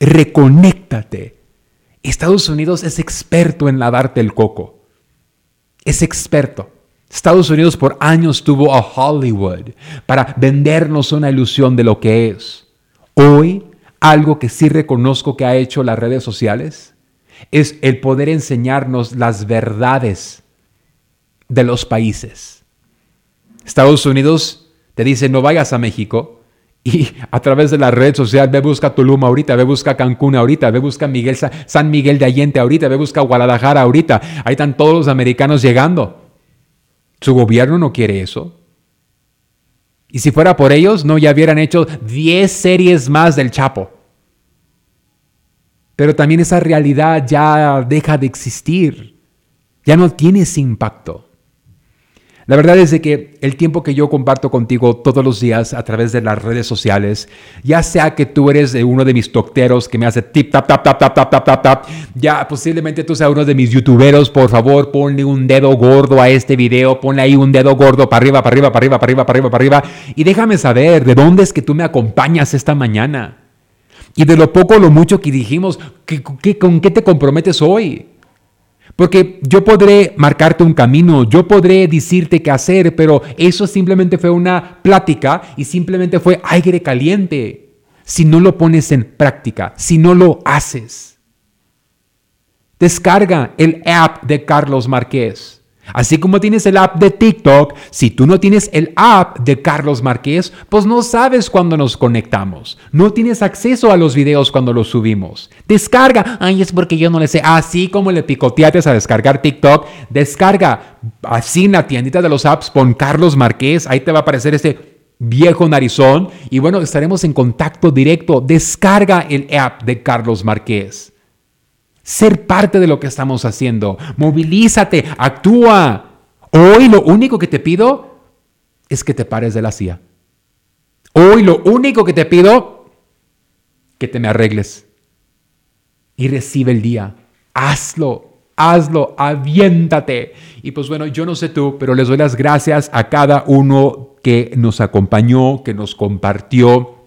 Reconéctate. 0.01 1.39
Estados 2.03 2.49
Unidos 2.49 2.83
es 2.83 2.99
experto 2.99 3.69
en 3.69 3.79
lavarte 3.79 4.21
el 4.21 4.35
coco. 4.35 4.83
Es 5.85 6.03
experto. 6.03 6.69
Estados 7.09 7.49
Unidos 7.49 7.77
por 7.77 7.97
años 8.01 8.43
tuvo 8.43 8.75
a 8.75 8.81
Hollywood 8.81 9.71
para 10.05 10.35
vendernos 10.37 11.13
una 11.13 11.31
ilusión 11.31 11.77
de 11.77 11.85
lo 11.85 12.01
que 12.01 12.31
es. 12.31 12.67
Hoy 13.15 13.65
algo 14.01 14.41
que 14.41 14.49
sí 14.49 14.69
reconozco 14.69 15.37
que 15.37 15.45
ha 15.45 15.55
hecho 15.55 15.85
las 15.85 15.99
redes 15.99 16.25
sociales 16.25 16.95
es 17.53 17.79
el 17.83 18.01
poder 18.01 18.29
enseñarnos 18.29 19.15
las 19.15 19.47
verdades 19.47 20.43
de 21.49 21.63
los 21.63 21.87
países. 21.87 22.60
Estados 23.71 24.05
Unidos 24.05 24.67
te 24.97 25.05
dice 25.05 25.29
no 25.29 25.43
vayas 25.43 25.73
a 25.73 25.79
México 25.79 26.43
y 26.83 27.09
a 27.31 27.39
través 27.39 27.71
de 27.71 27.79
la 27.79 27.93
red 27.93 28.17
social 28.17 28.49
ve 28.49 28.61
busca 28.61 28.97
Tulum 28.97 29.23
ahorita, 29.23 29.55
ve 29.55 29.63
busca 29.63 29.97
Cancún 29.97 30.35
ahorita, 30.35 30.73
ve 30.73 30.81
busca 30.81 31.07
Miguel, 31.07 31.37
San 31.37 31.89
Miguel 31.89 32.19
de 32.19 32.25
Allende 32.25 32.59
ahorita, 32.59 32.89
ve 32.89 32.97
busca 32.97 33.21
Guadalajara 33.21 33.83
ahorita. 33.83 34.21
Ahí 34.45 34.55
están 34.55 34.77
todos 34.77 34.95
los 34.95 35.09
americanos 35.09 35.63
llegando. 35.63 36.21
Su 37.21 37.33
gobierno 37.35 37.79
no 37.79 37.93
quiere 37.93 38.21
eso. 38.21 38.61
Y 40.09 40.19
si 40.19 40.33
fuera 40.33 40.57
por 40.57 40.73
ellos, 40.73 41.05
no 41.05 41.17
ya 41.17 41.31
hubieran 41.31 41.59
hecho 41.59 41.85
10 41.85 42.51
series 42.51 43.09
más 43.09 43.37
del 43.37 43.53
Chapo. 43.53 43.93
Pero 45.95 46.17
también 46.17 46.41
esa 46.41 46.59
realidad 46.59 47.25
ya 47.25 47.83
deja 47.89 48.19
de 48.19 48.27
existir. 48.27 49.21
Ya 49.85 49.97
no 49.97 50.11
tiene 50.11 50.41
ese 50.41 50.61
impacto. 50.61 51.30
La 52.51 52.57
verdad 52.57 52.77
es 52.79 52.91
de 52.91 53.01
que 53.01 53.39
el 53.43 53.55
tiempo 53.55 53.85
que 53.85 53.95
yo 53.95 54.11
comparto 54.11 54.51
contigo 54.51 54.97
todos 54.97 55.25
los 55.25 55.39
días 55.39 55.73
a 55.73 55.85
través 55.85 56.11
de 56.11 56.21
las 56.21 56.37
redes 56.37 56.67
sociales, 56.67 57.29
ya 57.63 57.81
sea 57.85 58.17
que 58.17 58.27
tú 58.27 58.51
eres 58.51 58.75
uno 58.75 59.05
de 59.05 59.15
mis 59.15 59.31
tocteros 59.31 59.89
que 59.89 59.99
me 59.99 60.07
hace 60.07 60.21
tip 60.21 60.51
tap 60.51 60.67
tap 60.67 60.83
tap 60.83 60.99
tap 60.99 61.15
tap 61.15 61.31
tap 61.31 61.45
tap 61.45 61.63
tap, 61.63 61.85
ya 62.17 62.49
posiblemente 62.49 63.05
tú 63.05 63.15
seas 63.15 63.31
uno 63.31 63.45
de 63.45 63.55
mis 63.55 63.71
youtuberos, 63.71 64.31
por 64.31 64.51
favor, 64.51 64.91
ponle 64.91 65.25
un 65.25 65.47
dedo 65.47 65.71
gordo 65.77 66.21
a 66.21 66.29
este 66.29 66.57
video, 66.57 67.01
ponle 67.01 67.23
ahí 67.23 67.37
un 67.37 67.53
dedo 67.53 67.77
gordo 67.77 68.09
para 68.09 68.21
arriba, 68.21 68.43
para 68.43 68.55
arriba, 68.55 68.73
para 68.73 68.79
arriba, 68.81 68.99
para 68.99 69.07
arriba, 69.07 69.25
para 69.25 69.39
arriba, 69.39 69.51
para 69.51 69.63
arriba 69.63 70.13
y 70.17 70.25
déjame 70.25 70.59
saber 70.59 71.05
de 71.05 71.15
dónde 71.15 71.45
es 71.45 71.53
que 71.53 71.63
tú 71.63 71.77
me 71.77 71.85
acompañas 71.85 72.53
esta 72.53 72.75
mañana. 72.75 73.37
Y 74.17 74.25
de 74.25 74.37
lo 74.37 74.53
poco 74.53 74.75
o 74.75 74.81
lo 74.81 74.91
mucho 74.91 75.21
que 75.21 75.31
dijimos, 75.31 75.79
¿con 76.59 76.81
qué 76.81 76.91
te 76.91 77.05
comprometes 77.05 77.63
hoy? 77.63 78.07
Porque 79.01 79.41
yo 79.41 79.65
podré 79.65 80.13
marcarte 80.19 80.63
un 80.63 80.75
camino, 80.75 81.25
yo 81.25 81.49
podré 81.49 81.89
decirte 81.89 82.43
qué 82.43 82.51
hacer, 82.51 82.95
pero 82.95 83.23
eso 83.39 83.67
simplemente 83.67 84.19
fue 84.19 84.29
una 84.29 84.83
plática 84.83 85.41
y 85.57 85.65
simplemente 85.65 86.21
fue 86.21 86.39
aire 86.45 86.83
caliente. 86.83 87.79
Si 88.05 88.27
no 88.27 88.41
lo 88.41 88.59
pones 88.59 88.93
en 88.93 89.05
práctica, 89.05 89.73
si 89.79 89.97
no 89.97 90.15
lo 90.15 90.41
haces. 90.45 91.19
Descarga 92.79 93.55
el 93.57 93.83
app 93.87 94.23
de 94.25 94.45
Carlos 94.45 94.87
Márquez. 94.87 95.60
Así 95.93 96.19
como 96.19 96.41
tienes 96.41 96.67
el 96.67 96.77
app 96.77 96.99
de 96.99 97.11
TikTok, 97.11 97.75
si 97.91 98.11
tú 98.11 98.27
no 98.27 98.41
tienes 98.41 98.71
el 98.73 98.93
app 98.97 99.41
de 99.41 99.63
Carlos 99.63 100.03
Márquez, 100.03 100.53
pues 100.69 100.87
no 100.87 101.03
sabes 101.03 101.51
cuándo 101.51 101.77
nos 101.77 101.97
conectamos. 101.97 102.79
No 102.93 103.13
tienes 103.13 103.43
acceso 103.43 103.91
a 103.91 103.97
los 103.97 104.15
videos 104.15 104.51
cuando 104.51 104.73
los 104.73 104.89
subimos. 104.89 105.51
Descarga. 105.67 106.39
Ay, 106.41 106.63
es 106.63 106.73
porque 106.73 106.97
yo 106.97 107.11
no 107.11 107.19
le 107.19 107.29
sé. 107.29 107.41
Así 107.45 107.89
como 107.89 108.13
le 108.13 108.23
picoteates 108.23 108.87
a 108.87 108.93
descargar 108.93 109.43
TikTok, 109.43 109.87
descarga. 110.09 110.99
Así 111.23 111.65
en 111.65 111.73
la 111.73 111.87
tiendita 111.87 112.23
de 112.23 112.29
los 112.29 112.47
apps, 112.47 112.71
pon 112.71 112.95
Carlos 112.95 113.37
Márquez. 113.37 113.87
Ahí 113.87 114.01
te 114.01 114.13
va 114.13 114.19
a 114.19 114.23
aparecer 114.23 114.55
este 114.55 115.01
viejo 115.19 115.69
narizón. 115.69 116.29
Y 116.51 116.59
bueno, 116.59 116.81
estaremos 116.81 117.25
en 117.25 117.33
contacto 117.33 117.91
directo. 117.91 118.41
Descarga 118.41 119.27
el 119.29 119.47
app 119.57 119.83
de 119.83 120.03
Carlos 120.03 120.45
Márquez 120.45 121.13
ser 122.11 122.45
parte 122.45 122.81
de 122.81 122.89
lo 122.89 122.99
que 122.99 123.07
estamos 123.07 123.45
haciendo. 123.45 123.97
Movilízate, 124.17 125.05
actúa. 125.17 126.07
Hoy 126.51 126.89
lo 126.89 127.03
único 127.03 127.39
que 127.39 127.47
te 127.47 127.61
pido 127.61 128.19
es 128.89 129.05
que 129.05 129.15
te 129.15 129.25
pares 129.25 129.55
de 129.55 129.63
la 129.63 129.71
silla. 129.71 130.01
Hoy 131.13 131.45
lo 131.45 131.63
único 131.63 132.05
que 132.05 132.13
te 132.13 132.25
pido, 132.25 132.91
que 133.97 134.09
te 134.09 134.19
me 134.19 134.27
arregles. 134.27 134.89
Y 136.17 136.27
recibe 136.27 136.73
el 136.73 136.83
día. 136.83 137.15
Hazlo, 137.55 138.39
hazlo, 138.57 139.15
aviéntate. 139.17 140.33
Y 140.63 140.73
pues 140.73 140.89
bueno, 140.89 141.07
yo 141.07 141.25
no 141.25 141.37
sé 141.37 141.49
tú, 141.49 141.77
pero 141.79 141.95
les 141.95 142.09
doy 142.09 142.17
las 142.17 142.35
gracias 142.35 142.91
a 142.93 143.09
cada 143.09 143.45
uno 143.47 144.17
que 144.25 144.53
nos 144.57 144.81
acompañó, 144.81 145.63
que 145.63 145.75
nos 145.75 145.95
compartió. 145.95 147.00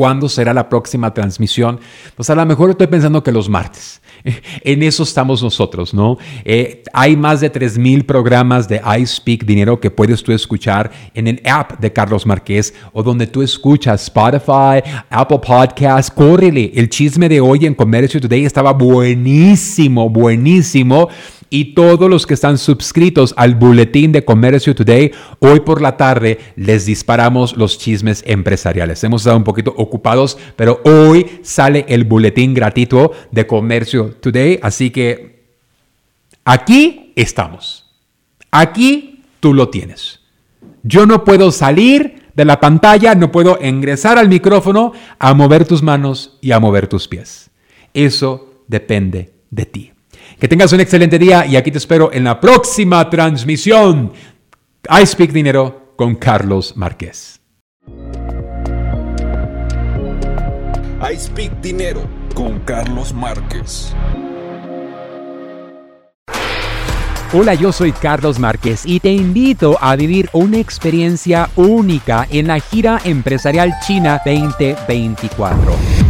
¿Cuándo 0.00 0.30
será 0.30 0.54
la 0.54 0.66
próxima 0.66 1.12
transmisión? 1.12 1.78
Pues 2.16 2.30
a 2.30 2.34
lo 2.34 2.46
mejor 2.46 2.70
estoy 2.70 2.86
pensando 2.86 3.22
que 3.22 3.30
los 3.30 3.50
martes. 3.50 4.00
En 4.64 4.82
eso 4.82 5.02
estamos 5.02 5.42
nosotros, 5.42 5.92
¿no? 5.92 6.16
Eh, 6.42 6.82
hay 6.94 7.18
más 7.18 7.42
de 7.42 7.52
3.000 7.52 8.06
programas 8.06 8.66
de 8.66 8.76
I 8.76 9.04
Speak 9.04 9.44
Dinero 9.44 9.78
que 9.78 9.90
puedes 9.90 10.22
tú 10.22 10.32
escuchar 10.32 10.90
en 11.12 11.26
el 11.26 11.42
app 11.44 11.78
de 11.80 11.92
Carlos 11.92 12.24
Márquez 12.24 12.72
o 12.94 13.02
donde 13.02 13.26
tú 13.26 13.42
escuchas 13.42 14.04
Spotify, 14.04 14.80
Apple 15.10 15.40
Podcasts. 15.46 16.10
Córrele, 16.10 16.72
el 16.74 16.88
chisme 16.88 17.28
de 17.28 17.42
hoy 17.42 17.66
en 17.66 17.74
Comercio 17.74 18.22
Today 18.22 18.46
estaba 18.46 18.72
buenísimo, 18.72 20.08
buenísimo 20.08 21.10
y 21.50 21.74
todos 21.74 22.08
los 22.08 22.26
que 22.26 22.34
están 22.34 22.56
suscritos 22.56 23.34
al 23.36 23.56
boletín 23.56 24.12
de 24.12 24.24
Comercio 24.24 24.74
Today, 24.74 25.10
hoy 25.40 25.60
por 25.60 25.82
la 25.82 25.96
tarde 25.96 26.38
les 26.54 26.86
disparamos 26.86 27.56
los 27.56 27.76
chismes 27.76 28.22
empresariales. 28.24 29.02
Hemos 29.02 29.22
estado 29.22 29.36
un 29.36 29.44
poquito 29.44 29.74
ocupados, 29.76 30.38
pero 30.54 30.80
hoy 30.84 31.40
sale 31.42 31.84
el 31.88 32.04
boletín 32.04 32.54
gratuito 32.54 33.10
de 33.32 33.46
Comercio 33.48 34.14
Today, 34.20 34.60
así 34.62 34.90
que 34.90 35.44
aquí 36.44 37.12
estamos. 37.16 37.90
Aquí 38.52 39.24
tú 39.40 39.52
lo 39.52 39.68
tienes. 39.68 40.20
Yo 40.84 41.04
no 41.04 41.24
puedo 41.24 41.50
salir 41.50 42.30
de 42.34 42.44
la 42.44 42.60
pantalla, 42.60 43.16
no 43.16 43.32
puedo 43.32 43.58
ingresar 43.60 44.18
al 44.18 44.28
micrófono 44.28 44.92
a 45.18 45.34
mover 45.34 45.66
tus 45.66 45.82
manos 45.82 46.38
y 46.40 46.52
a 46.52 46.60
mover 46.60 46.86
tus 46.86 47.08
pies. 47.08 47.50
Eso 47.92 48.62
depende 48.68 49.32
de 49.50 49.66
ti. 49.66 49.92
Que 50.40 50.48
tengas 50.48 50.72
un 50.72 50.80
excelente 50.80 51.18
día 51.18 51.44
y 51.44 51.56
aquí 51.56 51.70
te 51.70 51.76
espero 51.76 52.10
en 52.14 52.24
la 52.24 52.40
próxima 52.40 53.10
transmisión. 53.10 54.10
I 54.88 55.04
Speak 55.04 55.32
Dinero 55.32 55.92
con 55.96 56.14
Carlos 56.14 56.74
Márquez. 56.78 57.42
I 61.02 61.14
Speak 61.18 61.60
Dinero 61.60 62.08
con 62.34 62.58
Carlos 62.60 63.12
Márquez. 63.12 63.94
Hola, 67.34 67.52
yo 67.52 67.70
soy 67.70 67.92
Carlos 67.92 68.38
Márquez 68.38 68.86
y 68.86 68.98
te 68.98 69.10
invito 69.12 69.76
a 69.78 69.94
vivir 69.94 70.30
una 70.32 70.56
experiencia 70.56 71.50
única 71.54 72.26
en 72.30 72.46
la 72.46 72.60
gira 72.60 72.98
empresarial 73.04 73.74
China 73.86 74.22
2024. 74.24 76.09